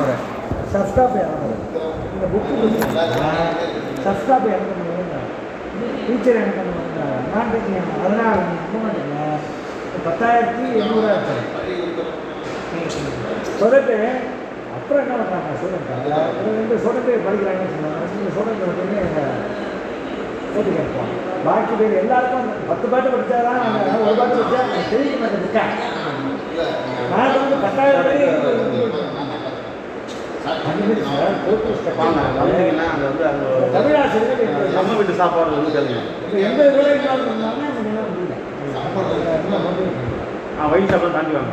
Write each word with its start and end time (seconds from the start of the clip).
ஒரு 0.00 0.14
சப்ஸ்டாப் 0.72 1.16
இந்த 2.10 2.26
புக்கு 2.32 2.54
சப்ஸ்டாப் 4.04 4.46
இறங்குது 4.50 4.88
டீச்சர் 6.04 6.40
எனக்கு 6.40 6.62
நான் 7.30 7.50
டீச்சர் 7.52 7.90
அதனால் 7.98 8.42
பத்தாயிரத்தி 10.04 10.66
எண்ணூறாயிரத்து 10.80 11.36
சொல்லிட்டு 13.60 13.98
அப்புறம் 14.74 15.02
என்ன 15.04 15.16
பண்ணுறாங்க 15.20 15.56
ஸ்டூடெண்ட் 15.56 15.90
ரெண்டு 16.50 16.78
ஸ்டூடெண்ட் 16.80 17.26
படிக்கிறாங்கன்னு 17.26 17.74
சொன்னாங்க 17.74 18.04
ரெண்டு 18.06 18.32
ஸ்டூடெண்ட் 18.32 18.64
வந்து 18.72 19.24
போட்டு 20.52 20.70
கேட்போம் 20.70 21.10
பாக்கி 21.44 21.74
பேர் 21.74 22.00
எல்லாருக்கும் 22.00 22.48
பத்து 22.68 22.86
பாட்டு 22.88 23.12
படித்தாதான் 23.12 23.60
அவங்க 23.60 24.00
ஒரு 24.02 24.16
பாட்டு 24.20 24.36
படித்தா 24.36 24.62
தெரிவிக்க 24.90 25.18
மாட்டேன் 25.22 25.72
நான் 27.12 27.36
வந்து 27.36 27.56
பத்தாயிரம் 27.62 29.19
வந்தீங்கன்னா 32.38 32.84
அங்கே 32.90 33.06
வந்து 33.06 33.24
அங்கே 33.26 33.48
நம்ம 34.76 34.94
வீட்டு 34.98 35.14
சாப்பாடு 35.18 35.56
வந்து 35.56 35.72
கேளுங்க 35.74 35.98
எந்த 36.44 36.60
ஆ 40.52 40.66
வயிறு 40.68 40.88
சாப்பாடு 40.90 41.14
தாண்டி 41.14 41.34
வாங்க 41.34 41.50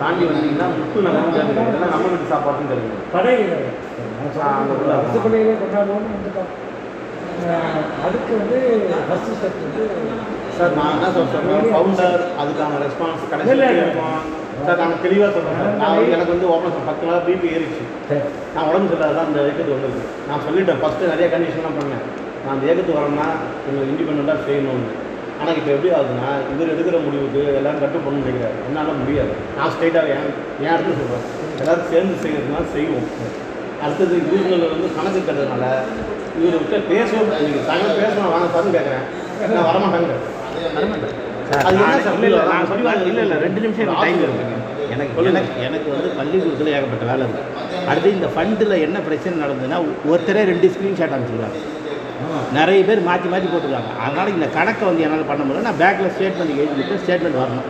தாண்டி 0.00 0.24
வந்தீங்கன்னா 0.26 0.66
முத்து 0.72 1.04
நம்ம 1.08 1.30
கேளுங்க 1.36 1.60
இல்லைன்னா 1.64 1.88
நம்ம 1.92 2.06
வீட்டு 2.06 2.32
சாப்பாடுன்னு 2.32 2.70
கேளுங்க 2.72 2.98
கடை 3.12 3.34
ஆ, 4.40 4.48
அங்க 4.52 4.72
உள்ள. 4.74 4.90
அரசு 4.96 5.18
பள்ளியிலே 5.22 5.54
கொண்டாடுவோம்னு 5.60 6.10
வந்துட்டோம் 6.10 6.50
அஹ் 7.48 7.76
அதுக்கு 8.04 8.32
வந்து 8.36 8.58
ஃபஸ்ட்டு 9.00 9.34
ஸ்டெப் 9.36 9.58
வந்து 9.60 9.82
சார் 10.56 10.76
நான் 10.76 10.94
என்ன 10.94 11.08
சொல்கிறேன் 11.14 11.70
ஃபவுண்டர் 11.70 12.16
அதுக்கான 12.40 12.78
ரெஸ்பான்ஸ். 12.82 13.24
இருக்கும் 13.78 14.38
சார் 14.66 14.80
நான் 14.80 15.02
தெளிவாக 15.04 15.30
சொல்கிறேன் 15.34 15.76
நான் 15.82 16.08
எனக்கு 16.14 16.32
வந்து 16.34 16.48
ஓப்பன் 16.54 16.88
பத்து 16.88 17.04
நாள் 17.08 17.24
பிபி 17.26 17.48
ஏறிச்சு 17.56 17.82
நான் 18.54 18.68
உடம்பு 18.70 18.88
சரியில்லாத 18.90 19.20
அந்த 19.26 19.38
இயக்கத்துக்கு 19.44 19.76
வந்திருக்கு. 19.76 20.04
நான் 20.28 20.42
சொல்லிட்டேன் 20.46 20.80
ஃபஸ்ட்டு 20.82 21.10
நிறைய 21.12 21.26
கண்டிஷன்லாம் 21.34 21.78
பண்ணேன். 21.78 22.04
நான் 22.42 22.52
அந்த 22.54 22.64
இயக்கத்துக்கு 22.68 22.98
வரேன்னா 23.00 23.28
எங்களுக்கு 23.68 23.92
இண்டிபெண்ட்டாக 23.94 24.44
செய்யணும்னு. 24.48 24.90
ஆனால் 25.40 25.58
இப்போ 25.58 25.70
எப்படி 25.74 25.90
ஆகுதுன்னா 25.98 26.30
இவர் 26.52 26.72
எடுக்கிற 26.74 26.96
முடிவுக்கு 27.06 27.42
எல்லாரும் 27.58 27.82
கட்டு 27.84 27.98
பண்ணணும்னு 28.04 28.26
நினைக்கிறாரு. 28.26 28.56
என்னால் 28.68 29.00
முடியாது. 29.02 29.32
நான் 29.58 29.72
ஸ்ட்ரைட்டாக 29.74 30.14
என் 30.16 30.28
என் 30.64 30.74
இடத்துல 30.74 30.96
சொல்கிறேன் 31.00 31.26
எல்லாரும் 31.62 31.88
சேர்ந்து 31.92 32.16
செய்யறதுனால 32.24 32.66
செய்வோம். 32.76 33.08
அடுத்தது 33.84 34.14
இவர்கள் 34.26 34.66
வந்து 34.74 34.90
கணக்கு 34.98 35.20
கட்டுறதுனால 35.28 35.64
இவர் 36.40 36.60
விட்டு 36.60 36.76
பேசுவோம். 36.92 37.32
நீங்கள் 37.46 37.66
சாயங்காலம் 37.70 38.02
பேசணும். 38.04 38.32
வாங்க 38.34 38.48
சார்னு 38.54 38.76
கேட்குறேன் 38.76 39.06
நான் 39.56 39.68
வரமாட்டாங்க 39.70 40.20
வரமாட்டேன் 40.76 41.18
அது 41.68 41.76
என்ன 41.76 41.94
சார்? 42.02 42.16
இல்லை 42.16 42.26
இல்லை 42.28 42.42
நான் 42.50 42.68
சொல்லி 42.70 42.82
சொல்லுவேன் 42.86 43.08
இல்லை 43.10 43.22
இல்லை 43.26 43.36
ரெண்டு 43.44 43.60
நிமிஷம் 43.62 44.02
டைம் 44.02 44.20
இருக்குங்க 44.24 44.58
எனக்கு 44.94 45.26
எனக்கு 45.30 45.60
எனக்கு 45.68 45.88
வந்து 45.94 46.08
பள்ளிக்கூடத்தில் 46.18 46.72
ஏகப்பட்ட 46.76 47.04
வேலை 47.10 47.22
இருக்குது 47.26 47.86
அடுத்து 47.90 48.14
இந்த 48.16 48.28
ஃபண்டில் 48.34 48.74
என்ன 48.86 48.98
பிரச்சனை 49.08 49.34
நடந்ததுன்னா 49.44 49.78
ஒருத்தரே 50.12 50.42
ரெண்டு 50.52 50.68
ஸ்க்ரீன்ஷாட் 50.74 51.14
அனுப்பிச்சிருக்காங்க. 51.16 51.60
நிறைய 52.56 52.80
பேர் 52.88 53.06
மாற்றி 53.08 53.28
மாற்றி 53.32 53.48
போட்டிருக்காங்க. 53.52 53.92
அதனால் 54.04 54.32
இந்த 54.36 54.46
கணக்கை 54.56 54.84
வந்து 54.88 55.04
என்னால் 55.06 55.30
பண்ண 55.30 55.42
முடியல. 55.44 55.66
நான் 55.68 55.80
பேக்கில் 55.82 56.12
ஸ்டேட்மெண்ட் 56.16 56.58
எழுதிட்டு 56.62 56.96
ஸ்டேட்மெண்ட் 57.02 57.40
வரணும். 57.42 57.68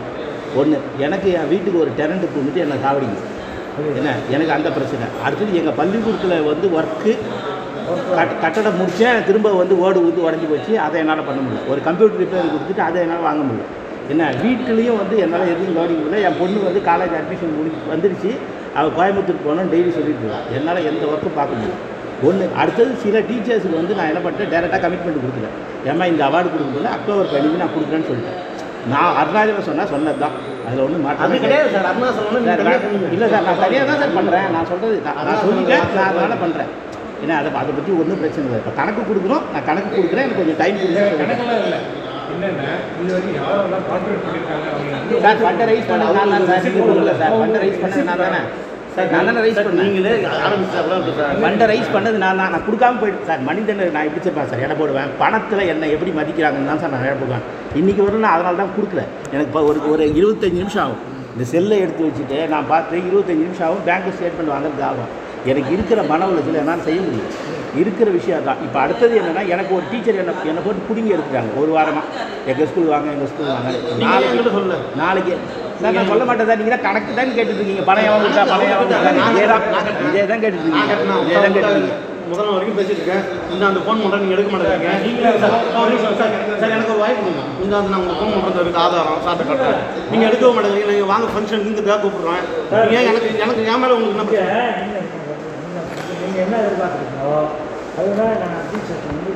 ஒன்று 0.59 0.77
எனக்கு 1.05 1.27
என் 1.39 1.51
வீட்டுக்கு 1.53 1.81
ஒரு 1.83 1.91
டெனண்ட்டு 1.99 2.39
வந்துட்டு 2.39 2.63
என்னை 2.65 2.77
சாவடிங்க. 2.85 3.19
என்ன? 3.99 4.13
எனக்கு 4.35 4.53
அந்த 4.57 4.69
பிரச்சனை. 4.77 5.05
அடுத்தது 5.25 5.59
எங்கள் 5.61 5.77
பள்ளிக்கூடத்தில் 5.79 6.47
வந்து 6.51 6.67
ஒர்க்கு 6.77 7.13
கட் 8.17 8.33
கட்டடம் 8.43 8.77
முடித்தேன் 8.79 9.23
திரும்ப 9.27 9.49
வந்து 9.61 9.75
ஓடு 9.85 9.99
ஊற்றி 10.07 10.21
உடஞ்சி 10.27 10.47
போச்சு. 10.51 10.73
அதை 10.85 10.97
என்னால் 11.03 11.27
பண்ண 11.29 11.39
முடியல. 11.45 11.63
ஒரு 11.73 11.81
கம்ப்யூட்டர் 11.87 12.21
ரிப்பேர் 12.23 12.51
கொடுத்துட்டு 12.53 12.83
அதை 12.89 12.99
என்னால் 13.05 13.27
வாங்க 13.29 13.43
முடியல. 13.49 13.67
என்ன 14.11 14.29
வீட்லேயும் 14.43 14.99
வந்து 15.01 15.15
என்னால் 15.25 15.51
எதுவும் 15.53 15.75
கவனிக்க 15.77 16.01
முடியல. 16.03 16.19
என் 16.27 16.37
பொண்ணு 16.41 16.67
வந்து 16.67 16.81
காலேஜ் 16.89 17.15
அட்மிஷன் 17.19 17.55
முடி 17.57 17.71
வந்துருச்சு. 17.93 18.31
அவள் 18.77 18.95
கோயம்புத்தூர் 18.97 19.43
போகணும்னு 19.45 19.71
டெய்லி 19.73 19.91
சொல்லிட்டு 19.97 20.23
இருக்கா 20.25 20.39
என்னால் 20.57 20.87
எந்த 20.91 21.03
ஒர்க்கும் 21.11 21.37
பார்க்க 21.39 21.59
முடியல. 21.59 21.77
ஒன்று 22.27 22.45
அடுத்தது 22.61 22.91
சில 23.03 23.19
டீச்சர்ஸுக்கு 23.29 23.77
வந்து 23.81 23.93
நான் 23.99 24.09
என்ன 24.11 24.21
பண்ணிட்டேன்? 24.23 24.51
டேரெக்டாக 24.53 24.79
கமிட்மெண்ட் 24.83 25.21
கொடுத்துட்டேன். 25.23 25.55
ஏமா 25.91 26.05
இந்த 26.11 26.21
அவார்டு 26.29 26.49
கொடுக்கும்போது 26.53 26.89
அக்டோபர் 26.95 27.31
பதினஞ்சு 27.33 27.61
நான் 27.63 27.73
கொடுக்குறேன்னு 27.75 28.09
சொல்லிட்டேன். 28.09 28.39
நான் 28.91 29.15
அருணாச்சலம் 29.21 29.67
சொன்னால் 29.69 29.91
சொன்னது 29.93 30.19
தான் 30.23 30.35
அதில் 30.67 30.83
ஒன்றும் 30.85 31.03
மாற்றம் 31.07 31.33
கிடையாது 31.45 31.71
சார். 31.75 31.87
அருணா 31.91 32.11
சொல்லணும் 32.19 32.47
சார், 32.49 32.63
நான் 32.67 33.13
இல்லை 33.15 33.27
சார் 33.33 33.45
நான் 33.47 33.59
சரியாக 33.63 33.85
தான் 33.89 34.01
சார் 34.03 34.15
பண்ணுறேன் 34.19 34.47
நான் 34.57 34.69
சொல்கிறது 34.71 34.99
நான் 35.29 35.43
சொல்லிட்டேன். 35.47 35.83
நான் 35.97 36.09
அதனால் 36.11 36.41
பண்ணுறேன் 36.45 36.71
ஏன்னா 37.23 37.35
அதை 37.41 37.49
அதை 37.61 37.71
பற்றி 37.79 37.91
ஒன்றும் 38.01 38.21
பிரச்சனை 38.21 38.45
இல்லை. 38.47 38.59
இப்போ 38.61 38.71
கணக்கு 38.79 39.01
கொடுக்குறோம். 39.09 39.43
நான் 39.53 39.67
கணக்கு 39.69 39.89
கொடுக்குறேன். 39.97 40.25
எனக்கு 40.27 40.41
கொஞ்சம் 40.41 40.61
டைம் 40.61 40.79
கொடுங்க. 40.83 41.81
இல்லை 42.33 42.49
சார் 45.23 45.39
ஃபண்டை 45.43 45.65
ரைஸ் 45.69 45.87
பண்ணது 45.91 46.13
நான் 46.17 46.31
தான் 46.33 46.47
சார் 46.49 46.75
கொடுக்கல 46.75 47.13
சார். 47.21 47.33
ஃபண்டை 47.41 47.59
ரைஸ் 47.63 47.79
தானே. 48.21 48.41
சார் 48.95 49.11
நான் 49.13 49.27
தானே 49.29 49.41
ரைஸ் 49.45 49.57
சார், 49.57 49.67
பண்ணேன். 49.67 49.85
நீங்களே 49.87 50.13
ஆரம்பிச்சாங்களா 50.45 50.97
சார். 51.19 51.35
ஃபண்டை 51.43 51.65
ரைஸ் 51.71 51.91
பண்ணது 51.95 52.17
நான் 52.23 52.39
தான் 52.41 52.51
நான் 52.55 52.65
கொடுக்காம 52.67 52.99
போயிட்டு 53.03 53.27
சார் 53.29 53.41
மனிதனை 53.49 53.87
நான் 53.95 54.07
எப்படி 54.09 54.49
சார் 54.51 54.63
எடை 54.65 54.75
போடுவேன்? 54.81 55.11
பணத்தில் 55.21 55.63
என்ன 55.73 55.89
எப்படி 55.95 56.13
மதிக்கிறாங்கன்னு 56.19 56.71
தான் 56.71 56.81
சார் 56.83 56.93
நான் 56.95 57.07
எடை 57.09 57.17
போடுவேன். 57.21 57.45
இன்றைக்கி 57.81 58.01
வரும் 58.07 58.25
நான் 58.25 58.35
அதனால 58.37 58.59
தான் 58.63 58.73
கொடுக்கல. 58.77 59.03
எனக்கு 59.35 59.65
ஒரு 59.71 59.81
ஒரு 59.93 60.05
இருபத்தஞ்சி 60.19 60.61
நிமிஷம் 60.63 60.83
ஆகும். 60.85 61.01
இந்த 61.33 61.45
செல்லை 61.53 61.77
எடுத்து 61.85 62.07
வச்சுட்டு 62.07 62.39
நான் 62.53 62.69
பார்த்து 62.73 63.03
இருபத்தஞ்சி 63.09 63.43
நிமிஷம் 63.47 63.67
ஆகும். 63.69 63.83
பேங்க் 63.89 64.13
ஸ்டேட்மெண்ட் 64.17 64.53
வாங்குறது 64.55 64.85
ஆகும். 64.91 65.11
எனக்கு 65.51 65.71
இருக்கிற 65.75 65.99
மன 66.13 66.25
உளைச்சல் 66.31 66.61
என்னால் 66.63 66.85
செய்ய 66.87 66.99
முடியும். 67.07 67.31
இருக்கிற 67.79 68.07
விஷயம் 68.17 68.47
தான் 68.47 68.61
இப்போ 68.65 68.77
அடுத்தது 68.83 69.13
என்னென்னா 69.21 69.43
எனக்கு 69.53 69.71
ஒரு 69.77 69.85
டீச்சர் 69.91 70.19
என்ன 70.21 70.33
என்னை 70.51 70.61
போட்டு 70.65 70.87
பிடுங்கி 70.89 71.13
எடுத்துட்டாங்க. 71.15 71.51
ஒரு 71.63 71.71
வாரமாக 71.77 72.05
எங்கள் 72.51 72.69
ஸ்கூல் 72.71 72.91
வாங்க 72.93 73.07
எங்கள் 73.15 73.31
ஸ்கூல் 73.31 73.51
வாங்க. 73.53 73.71
நாளைக்கு 74.05 74.55
சொல்லல? 74.57 74.77
நாளைக்கு. 75.01 75.35
சார் 75.81 75.95
நான் 75.97 76.09
சொல்ல 76.11 76.23
மாட்டேன் 76.29 76.49
சார். 76.49 76.59
நீங்கள் 76.61 76.75
தான் 76.75 76.85
கணக்கு 76.87 77.17
தான் 77.19 77.29
விட்டா 77.37 77.83
பணம் 77.89 78.07
எவன் 78.09 78.23
விட்டா 78.25 78.43
இதே 79.31 79.45
தான். 79.51 79.63
இதே 80.09 80.23
தான் 80.31 80.41
கட்டினா 80.45 80.79
இதே 81.25 81.37
தான் 81.41 81.53
கேட்டுட்டு 81.55 81.75
இருக்கீங்க 81.75 81.99
முதல்ல 82.31 82.51
வரைக்கும் 82.55 82.77
பேசிட்டு 82.79 83.01
இருக்கேன் 83.01 83.23
இந்த 83.53 83.63
அந்த 83.69 83.79
ஃபோன் 83.85 84.01
பண்ணுறேன் 84.01 84.21
நீங்கள் 84.23 84.37
எடுக்க 84.37 84.51
மாட்டேங்க 84.53 84.91
நீங்களே 85.05 85.31
சார் 85.41 86.75
எனக்கு 86.75 86.93
ஒரு 86.93 87.01
வாய்ப்பு 87.03 87.23
கொடுங்க. 87.23 87.41
இந்த 87.63 87.73
அந்த 87.79 87.89
நான் 87.93 87.99
உங்களுக்கு 88.01 88.21
ஃபோன் 88.21 88.45
பண்ணுறதுக்கு 88.45 88.81
ஆதாரம் 88.85 89.19
சார்ட்ட 89.25 89.47
கட்டுறேன் 89.49 89.81
நீங்கள் 90.11 90.27
எடுக்க 90.29 90.53
மாட்டேங்கிறீங்க. 90.57 90.91
நீங்கள் 90.93 91.11
வாங்க 91.13 91.27
ஃபங்க்ஷன் 91.33 91.65
இங்கே 91.71 91.83
தான் 91.89 92.03
கூப்பிட்றேன். 92.05 92.45
ஏன் 92.97 93.07
எனக்கு 93.11 93.29
எனக்கு 93.45 93.67
என் 93.73 93.81
மேலே 93.83 93.95
உங்களுக்கு 93.97 94.15
என்ன 94.15 94.27
பிரச்சனை? 94.29 95.20
நீங்கள் 96.33 96.45
என்ன 96.45 96.57
எதிர்பார்க்குறீங்களோ 96.61 97.31
அதுதான் 97.97 98.35
நான் 98.43 98.67
டீச்சர் 98.67 99.01
வந்து 99.07 99.31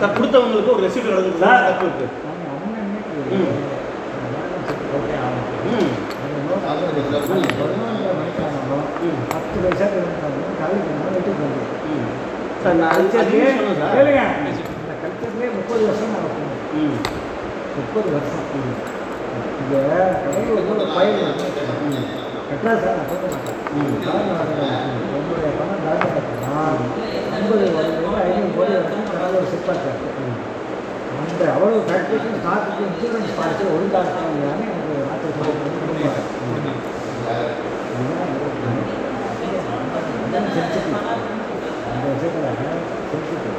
சார் 0.00 0.16
கொடுத்தவங்களுக்கு 0.16 0.74
ஒரு 0.74 0.84
ரெசிப்ட் 0.86 1.08
எடுக்கிறது 1.08 1.40
சார். 1.42 1.64
தப்பு 1.68 1.86
இருக்கு. 1.88 2.06
பத்து 9.32 9.56
பைசா 9.62 9.86
சார் 12.58 12.76
நான் 12.76 13.10
கேளுங்க. 13.12 14.22
இந்த 14.74 14.92
கல்ச்சர்லேயே 15.02 15.48
முப்பது 15.56 15.82
வருஷம் 15.86 16.12
முப்பது 17.76 18.08
வருஷம். 18.14 18.46
இங்கே 19.60 19.80
கடையில் 20.22 20.60
கட்டா 22.48 22.72
சார் 22.76 22.96
நான் 22.98 23.08
சொல்ல 23.10 23.26
மாட்டேன். 23.26 23.48
ம். 23.48 23.51
என்னுடைய 23.72 25.50
பணம் 25.58 25.84
டாக்டர் 25.84 26.16
ஐம்பது 27.36 27.66
ஐநூறு 28.22 28.50
கோடி 28.50 28.72
வரைக்கும் 28.72 29.36
ஒரு 29.36 29.46
சிப்பாச்சார் 29.52 30.00
அந்த 31.22 31.44
அவ்வளோ 31.52 31.78
ஃபேக்ட்ரிக்கும் 31.86 32.36
ஸ்டாக்குக்கு 32.38 32.82
இன்சூரன்ஸ் 32.86 33.36
பாலிசி 33.36 33.64
ஒழுங்காக 33.70 34.08
எல்லாமே 34.32 34.66
எனக்கு 34.68 35.28
சொல்ல 35.38 35.52
சென்சிட்டிவ் 40.52 40.96
அந்த 41.88 42.06
விஷயத்தில் 42.12 42.46
சென்சிட்டிவ் 43.10 43.56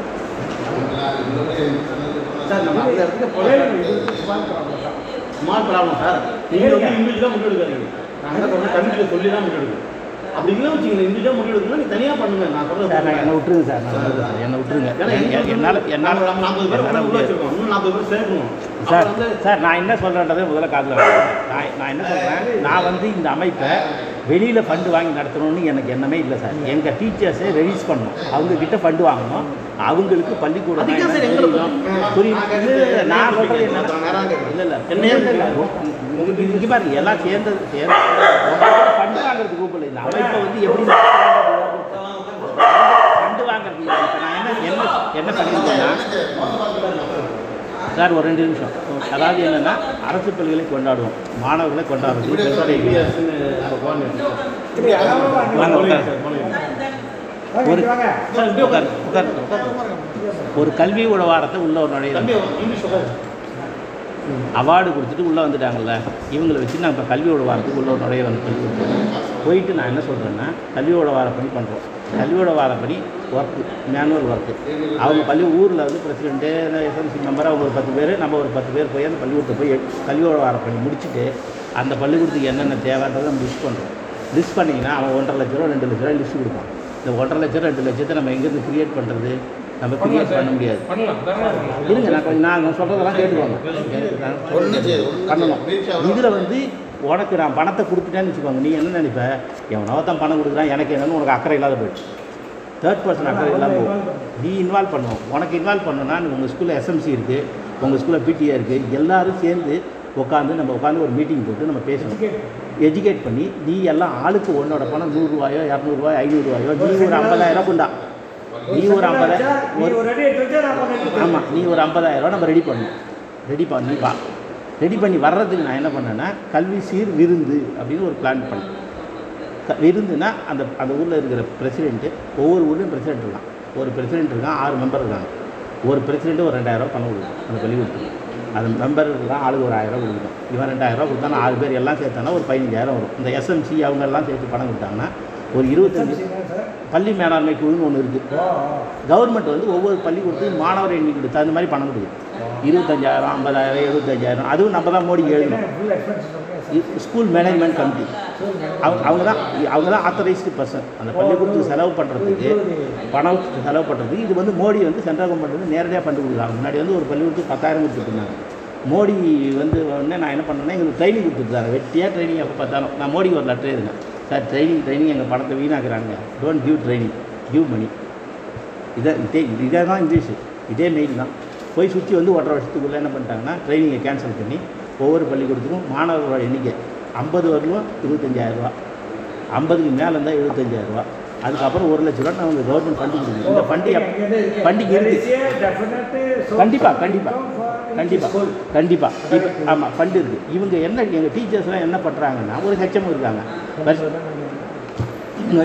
சார் 2.44 2.64
நம்ம 2.64 2.84
அந்த 2.84 2.98
இடத்துக்கு 2.98 3.30
போய் 3.36 3.58
ஸ்மால் 4.20 4.46
ப்ராப்ளம் 4.46 4.84
தான் 4.84 5.00
ஸ்மால் 5.38 5.68
ப்ராப்ளம் 5.68 6.00
சார் 6.04 6.20
நீங்கள் 6.52 6.76
வந்து 6.76 6.92
இண்டிவிஜுவலாக 6.92 7.34
முடிவு 7.36 7.52
எடுக்காதீங்க 7.54 7.90
சொல்கிறேன் 8.46 8.76
கமிட்டியில் 8.76 9.12
சொல்லி 9.12 9.30
தான் 9.30 9.46
முடிவு 9.48 9.92
அப்படி 10.38 10.52
இல்லை 10.56 10.70
வச்சுக்கோங்க 10.74 11.04
இண்டிவிஜுவலாக 11.08 11.38
முடிவு 11.40 11.78
நீ 11.82 11.86
தனியாக 11.94 12.16
பண்ணுங்க. 12.22 12.46
நான் 12.56 12.70
சார் 12.94 13.06
நான் 13.08 13.20
என்னை 13.22 13.34
விட்டுருங்க 13.38 13.66
சார் 13.70 13.84
நான் 13.88 14.40
என்னை 14.46 14.58
விட்டுருங்க. 14.60 14.92
என்னால் 15.56 15.80
என்னால் 15.96 16.22
நாற்பது 16.46 16.68
பேர். 16.72 16.86
வச்சிருக்கோம். 17.18 17.52
இன்னும் 17.56 17.72
நாற்பது 17.74 17.94
பேர் 17.98 18.10
சேர்க்கணும். 18.14 18.50
சார் 18.92 19.10
சார் 19.46 19.62
நான் 19.66 19.80
என்ன 19.82 19.94
சொல்கிறேன்றதை 20.04 20.46
முதல்ல 20.52 20.70
காதில் 20.74 20.98
நான் 21.52 21.70
நான் 21.80 21.92
என்ன 21.94 22.04
சொல்கிறேன் 22.12 22.64
நான் 22.68 22.86
வந்து 22.90 23.06
இந்த 23.18 23.28
அமைப்பை 23.36 23.72
வெளியில் 24.32 24.66
ஃபண்டு 24.68 24.90
வாங்கி 24.96 25.14
நடத்தணும்னு 25.20 25.62
எனக்கு 25.72 25.94
எண்ணமே 25.96 26.18
இல்லை 26.26 26.38
சார். 26.44 26.58
எங்கள் 26.74 26.98
டீச்சர்ஸை 27.00 27.48
ரெலீஸ் 27.60 27.88
பண்ணணும். 27.90 28.18
அவங்க 28.36 28.54
கிட்ட 28.64 28.76
ஃபண்டு 28.84 29.04
வாங்கணும். 29.10 29.48
அவங்களுக்கு 29.90 30.34
பள்ளிக்கூடம். 30.44 30.90
புரியுது? 32.18 32.74
நான் 33.14 33.36
சொல்கிறது 33.38 33.64
என்ன. 33.70 33.82
இல்லை 34.52 34.66
இல்லை. 34.66 34.80
இங்கே 36.44 36.68
பாருங்க 36.72 37.00
எல்லாம் 37.02 37.22
சேர்ந்தது 37.26 37.62
சேர்ந்து 37.74 38.02
வாங்குறது 39.44 39.56
கூப்பிடல. 39.60 39.88
இந்த 39.88 40.00
அமைப்பை 40.00 40.40
வந்து 40.42 40.60
எப்படி 40.62 40.84
ஃபண்டு 43.18 43.44
வாங்குறது 43.50 43.82
நான் 43.86 44.38
என்ன 44.40 44.50
என்ன 44.64 44.82
என்ன 45.14 45.30
பண்ணியிருக்கேன்னா 45.32 45.90
சார் 47.96 48.12
ஒரு 48.12 48.22
ரெண்டு 48.22 48.42
நிமிஷம். 48.42 48.72
அதாவது 49.12 49.40
என்னென்னா 49.44 49.74
அரசு 50.08 50.30
பள்ளிகளை 50.32 50.64
கொண்டாடுவோம். 50.66 51.16
மாணவர்களை 51.42 51.84
கொண்டாடுறது 51.84 52.30
ஒரு- 52.30 52.70
இங்க 52.70 53.06
வாங்க. 53.84 54.06
கல்வி 60.78 61.06
உழவாரத்தை 61.06 61.60
உள்ள 61.60 61.80
ஒரு 61.80 61.92
நுழையிறாங்க 61.94 62.32
அவார்டு 64.60 64.90
கொடுத்துட்டு 64.96 65.26
உள்ளே 65.30 65.42
வந்துட்டாங்கல்ல 65.46 65.94
இவங்களை 66.36 66.58
வச்சு 66.62 66.84
நான் 66.84 66.94
இப்போ 66.96 67.06
கல்வியோட 67.12 67.44
வாரத்துக்கு 67.50 67.80
உள்ள 67.82 67.96
நுழைய 68.04 68.24
வந்து 68.28 68.42
கல்வி 68.46 68.68
போயிட்டு 69.46 69.72
நான் 69.78 69.90
என்ன 69.92 70.02
சொல்கிறேன்னா 70.10 70.48
கல்வியோட 70.76 71.10
வாரப்படி 71.18 71.50
பண்ணுறோம் 71.56 71.84
கல்வியோட 72.20 72.52
வாரப்படி 72.60 72.96
ஒர்க்கு 73.38 73.62
மேனுவல் 73.94 74.30
ஒர்க்கு 74.34 74.54
அவங்க 75.04 75.22
பள்ளி 75.30 75.46
ஊரில் 75.60 75.84
வந்து 75.86 76.02
பிரசிடென்ட்டு 76.06 76.52
எஸ்எம்சி 76.90 77.20
மெம்பர் 77.28 77.50
அவங்க 77.50 77.66
ஒரு 77.68 77.76
பத்து 77.78 77.92
பேர் 77.98 78.14
நம்ம 78.18 78.38
ஒரு 78.44 78.52
பத்து 78.58 78.72
பேர் 78.76 78.94
போய் 78.94 79.08
அந்த 79.10 79.20
பள்ளிக்கூடத்தை 79.24 79.56
போய் 79.62 79.74
கல்வியோட 80.08 80.38
வாரப்படி 80.46 80.78
முடிச்சுட்டு 80.86 81.26
அந்த 81.82 81.94
பள்ளிக்கூடத்துக்கு 81.96 82.52
என்னென்ன 82.52 82.80
தேவைன்றதை 82.88 83.28
நம்ம 83.30 83.44
லிஸ்ட் 83.48 83.66
பண்ணுறோம் 83.66 83.92
லிஸ்ட் 84.38 84.58
பண்ணிங்கன்னா 84.60 84.94
அவன் 85.00 85.16
ஒன்றரை 85.18 85.38
லட்ச 85.42 85.56
ரூபா 85.58 85.70
ரெண்டு 85.74 85.90
லட்ச 85.90 86.04
ரூபா 86.04 86.16
லிஸ்ட் 86.22 86.40
கொடுப்பான். 86.40 86.70
இந்த 87.00 87.12
ஒன்றரை 87.22 87.40
லட்சம் 87.44 87.66
ரெண்டு 87.68 87.84
லட்சத்தை 87.88 88.14
நம்ம 88.20 88.32
எங்கேருந்து 88.36 88.64
க்ரியேட் 88.68 88.96
பண்ணுறது 88.98 89.32
நம்ம 89.84 89.96
கிரியேட் 90.02 90.34
பண்ண 90.38 90.52
முடியாது. 90.56 90.82
இருங்க 91.92 92.10
நான் 92.16 92.26
கொஞ்சம் 92.28 92.46
நான் 92.48 92.78
சொல்கிறதெல்லாம் 92.80 93.18
கேட்டுக்கோங்க. 93.20 93.58
பண்ணணும். 95.32 95.62
இதில் 96.10 96.34
வந்து 96.38 96.60
உனக்கு 97.12 97.36
நான் 97.42 97.56
பணத்தை 97.60 97.84
கொடுத்துட்டேன்னு 97.88 98.30
வச்சுக்கோங்க. 98.32 98.62
நீ 98.66 98.70
என்ன 98.82 98.94
நினைப்ப? 99.00 99.24
எவனோ 99.76 99.96
தான் 100.10 100.22
பணம் 100.22 100.40
கொடுக்குறான். 100.42 100.72
எனக்கு 100.76 100.94
என்னன்னு 100.98 101.18
உனக்கு 101.18 101.36
அக்கறை 101.38 101.58
இல்லாத 101.60 101.78
போயிடுச்சு. 101.82 102.06
தேர்ட் 102.84 103.04
பர்சன் 103.08 103.30
அக்கறை 103.32 103.50
இல்லாமல் 103.56 103.78
போகும் 103.80 104.06
நீ 104.44 104.52
இன்வால்வ் 104.62 104.94
பண்ணணும் 104.94 105.22
உனக்கு 105.36 105.58
இன்வால்வ் 105.60 105.86
பண்ணணும்னா 105.88 106.18
உங்கள் 106.36 106.52
ஸ்கூலில் 106.54 106.78
எஸ்எம்சி 106.80 107.12
இருக்குது 107.18 107.44
உங்கள் 107.84 108.00
ஸ்கூலில் 108.02 108.26
பிடிஏ 108.28 108.54
இருக்குது 108.58 108.96
எல்லாரும் 109.00 109.42
சேர்ந்து 109.44 109.76
உட்காந்து 110.22 110.58
நம்ம 110.60 110.72
உட்காந்து 110.78 111.04
ஒரு 111.06 111.14
மீட்டிங் 111.18 111.46
போட்டு 111.46 111.70
நம்ம 111.70 111.84
பேசணும். 111.92 112.20
எஜுகேட் 112.88 113.24
பண்ணி. 113.28 113.46
நீ 113.68 113.76
எல்லாம் 113.92 114.14
ஆளுக்கு 114.26 114.52
உன்னோட 114.62 114.84
பணம் 114.94 115.14
நூறுரூவாயோ 115.16 115.62
இரநூறுவாயோ 115.72 116.18
ஐநூறுரூவாயோ 116.24 116.74
நீ 116.80 116.90
ஒரு 117.08 117.16
ஐம்பதாயிரம் 117.22 117.70
கொண்டா. 117.70 117.88
நீ 118.72 118.82
ஒரு 118.98 119.06
ஐம்பதாயிரம் 119.12 119.60
ஆமாம் 121.24 121.46
நீ 121.56 121.62
ஒரு 121.74 121.82
ஐம்பதாயிரம் 121.86 122.34
நம்ம 122.36 122.48
ரெடி 122.52 122.64
பண்ணணும் 122.68 122.96
ரெடி 123.52 123.66
பண்ணி 123.72 123.96
வா. 124.04 124.12
ரெடி 124.84 124.98
பண்ணி 125.02 125.18
வர்றதுக்கு 125.26 125.66
நான் 125.68 125.80
என்ன 125.82 125.90
பண்ணேன்னா 125.96 126.28
கல்வி 126.54 126.80
சீர் 126.90 127.12
விருந்து 127.20 127.58
அப்படின்னு 127.80 128.08
ஒரு 128.10 128.16
பிளான் 128.22 128.44
பண்ணேன். 128.52 128.72
க 129.68 129.76
விருந்துனா 129.84 130.30
அந்த 130.52 130.62
அந்த 130.82 130.92
ஊரில் 131.00 131.18
இருக்கிற 131.20 131.44
பிரசிடெண்ட்டு 131.60 132.10
ஒவ்வொரு 132.42 132.64
ஊர்லேயும் 132.70 132.94
பிரசிடெண்ட் 132.94 133.24
இருக்கான். 133.26 133.48
ஒரு 133.80 133.90
பிரசிடெண்ட் 133.98 134.34
இருக்கான் 134.34 134.60
ஆறு 134.64 134.76
மெம்பர் 134.84 135.04
இருக்காங்க. 135.04 135.30
ஒரு 135.90 136.00
பிரசிடெண்ட்டு 136.08 136.48
ஒரு 136.48 136.56
ரெண்டாயிரம் 136.60 136.94
பணம் 136.96 137.10
கொடுக்கும் 137.12 137.38
அந்த 137.48 137.58
பள்ளிக்கூடத்துக்கு 137.64 138.10
அந்த 138.58 138.68
மெம்பர் 138.82 139.12
இருக்கான் 139.14 139.44
ஆளுக்கு 139.46 139.68
ஒரு 139.70 139.76
ஆயிரம் 139.82 140.02
கொடுக்கும். 140.04 140.36
இவன் 140.56 140.70
ரெண்டாயிரம் 140.74 141.10
கொடுத்தானா 141.12 141.38
ஆறு 141.46 141.56
பேர் 141.62 141.78
எல்லாம் 141.82 142.00
சேர்த்தானா 142.02 142.34
ஒரு 142.38 142.46
பதினஞ்சாயிரம் 142.50 142.98
வரும். 142.98 143.14
இந்த 143.20 143.30
எஸ்எம்சி 143.40 143.76
அவங்க 143.90 144.04
எல்லாம் 144.10 144.28
சேர்த்து 144.30 144.54
பணம் 144.56 144.70
கொடுத்தாங்கன்னா 144.72 145.10
ஒரு 145.58 145.66
இருபத்தஞ்சி 145.74 146.16
பள்ளி 146.94 147.12
மேலாண்மை 147.22 147.54
குழுன்னு 147.62 147.86
ஒன்று 147.88 148.02
இருக்குது. 148.04 148.38
கவர்மெண்ட் 149.12 149.54
வந்து 149.54 149.68
ஒவ்வொரு 149.76 149.98
பள்ளிக்கூடத்துக்கும் 150.06 150.62
மாணவர் 150.66 150.98
எண்ணிக்கைக்கு 151.00 151.36
தகுந்த 151.36 151.56
மாதிரி 151.56 151.72
பணம் 151.74 151.90
கொடுக்குது. 151.90 152.20
இருபத்தஞ்சாயிரம் 152.70 153.32
ஐம்பதாயிரம் 153.36 153.84
எழுபத்தஞ்சாயிரம். 153.88 154.50
அதுவும் 154.54 154.76
நம்ம 154.78 154.92
தான் 154.96 155.08
மோடி 155.10 155.24
எழுதணும். 155.38 155.66
ஸ்கூல் 157.04 157.28
மேனேஜ்மெண்ட் 157.34 157.76
கமிட்டி 157.80 158.06
அவங்க 158.86 159.02
அவங்க 159.10 159.24
தான் 159.28 159.40
அவங்க 159.74 159.90
தான் 159.94 160.06
ஆத்தரைஸ்டு 160.08 160.54
பர்சன் 160.60 160.88
அந்த 161.00 161.12
பள்ளிக்கூடத்துக்கு 161.18 161.70
செலவு 161.72 161.92
பண்ணுறதுக்கு 162.00 162.50
பணம் 163.16 163.44
செலவு 163.66 163.86
பண்ணுறதுக்கு 163.90 164.24
இது 164.26 164.34
வந்து 164.40 164.54
மோடி 164.62 164.80
வந்து 164.88 165.04
சென்ட்ரல் 165.08 165.30
கவர்மெண்ட் 165.32 165.56
வந்து 165.58 165.74
நேரடியாக 165.76 166.04
பண்ணி 166.06 166.20
கொடுக்குறாங்க. 166.24 166.56
முன்னாடி 166.60 166.80
வந்து 166.84 166.96
ஒரு 167.00 167.06
பள்ளிக்கூடத்துக்கு 167.12 167.54
பத்தாயிரம் 167.54 167.84
கொடுத்துட்டு 167.84 168.12
இருந்தாங்க. 168.12 168.36
மோடி 168.94 169.16
வந்து 169.62 169.78
உடனே 169.92 170.18
நான் 170.24 170.34
என்ன 170.36 170.46
பண்ணேன்னா 170.48 170.76
எங்களுக்கு 170.78 171.00
ட்ரைனிங் 171.02 171.28
கொடுத்துருந்தாங்க 171.28 171.72
வெட்டியாக 171.76 172.10
ட்ரைனிங் 172.16 172.42
எப்போ 172.46 172.58
பார்த்தாலும். 172.62 172.96
நான் 173.02 173.14
மோடிக்கு 173.16 173.40
ஒரு 173.42 173.50
லெட்டர் 173.52 173.74
எழுதினேன். 173.74 174.00
சார் 174.30 174.46
ட்ரைனிங் 174.50 174.84
ட்ரைனிங் 174.86 175.12
எங்கள் 175.14 175.30
பணத்தை 175.32 175.56
வீணாக்குறாங்க 175.60 176.14
don't 176.42 176.64
give 176.66 176.80
training 176.86 177.14
give 177.50 177.66
money 177.72 177.88
இதை 179.00 179.12
இதே 179.26 179.42
இது 179.56 179.70
தான் 179.84 180.02
இங்கிலீஷு 180.04 180.34
இதே 180.74 180.88
மெயில் 180.96 181.20
தான். 181.20 181.32
போய் 181.76 181.92
சுற்றி 181.94 182.14
வந்து 182.16 182.32
ஒன்றரை 182.36 182.54
வருஷத்துக்குள்ளே 182.56 182.98
என்ன 183.00 183.10
பண்ணிட்டாங்கன்னா 183.14 183.54
ட்ரைனிங்கை 183.66 184.00
கேன்சல் 184.04 184.38
பண்ணி 184.40 184.58
ஒவ்வொரு 185.00 185.24
பள்ளிக்கூடத்துக்கும் 185.30 185.86
மாணவர்களோட 185.94 186.40
எண்ணிக்கை 186.48 186.74
ஐம்பது 187.22 187.48
வரலும் 187.54 187.88
இருபத்தஞ்சாயிரரூவா 188.02 188.70
ஐம்பதுக்கு 189.58 189.92
மேலே 189.98 190.14
இருந்தால் 190.14 190.38
எழுபத்தஞ்சாயிரரூவா 190.38 191.04
அதுக்கப்புறம் 191.44 191.88
ஒரு 191.94 192.02
லட்ச 192.06 192.22
ரூபா 192.22 192.34
நம்ம 192.40 192.66
கவர்மெண்ட் 192.68 193.00
ஃபண்டு 193.00 193.18
கொடுக்குது 193.18 193.50
இந்த 193.50 193.64
ஃபண்டு 193.70 193.94
ஃபண்டுக்கு 194.64 194.94
இருக்குது 194.98 195.32
கண்டிப்பாக 196.62 196.96
கண்டிப்பாக 197.04 197.42
கண்டிப்பாக 197.98 198.44
கண்டிப்பாக 198.76 199.14
ஆமாம் 199.72 199.94
ஃபண்டு 199.98 200.18
இருக்குது 200.20 200.40
இவங்க 200.56 200.76
என்ன 200.88 201.06
எங்கள் 201.10 201.34
டீச்சர்ஸ்லாம் 201.36 201.86
என்ன 201.88 201.98
பண்ணுறாங்கன்னா 202.06 202.56
ஒரு 202.66 202.76
ஹெச்எம் 202.82 203.10
இருக்காங்க. 203.10 203.42
பஸ் 203.44 203.52
இவங்க 203.52 203.63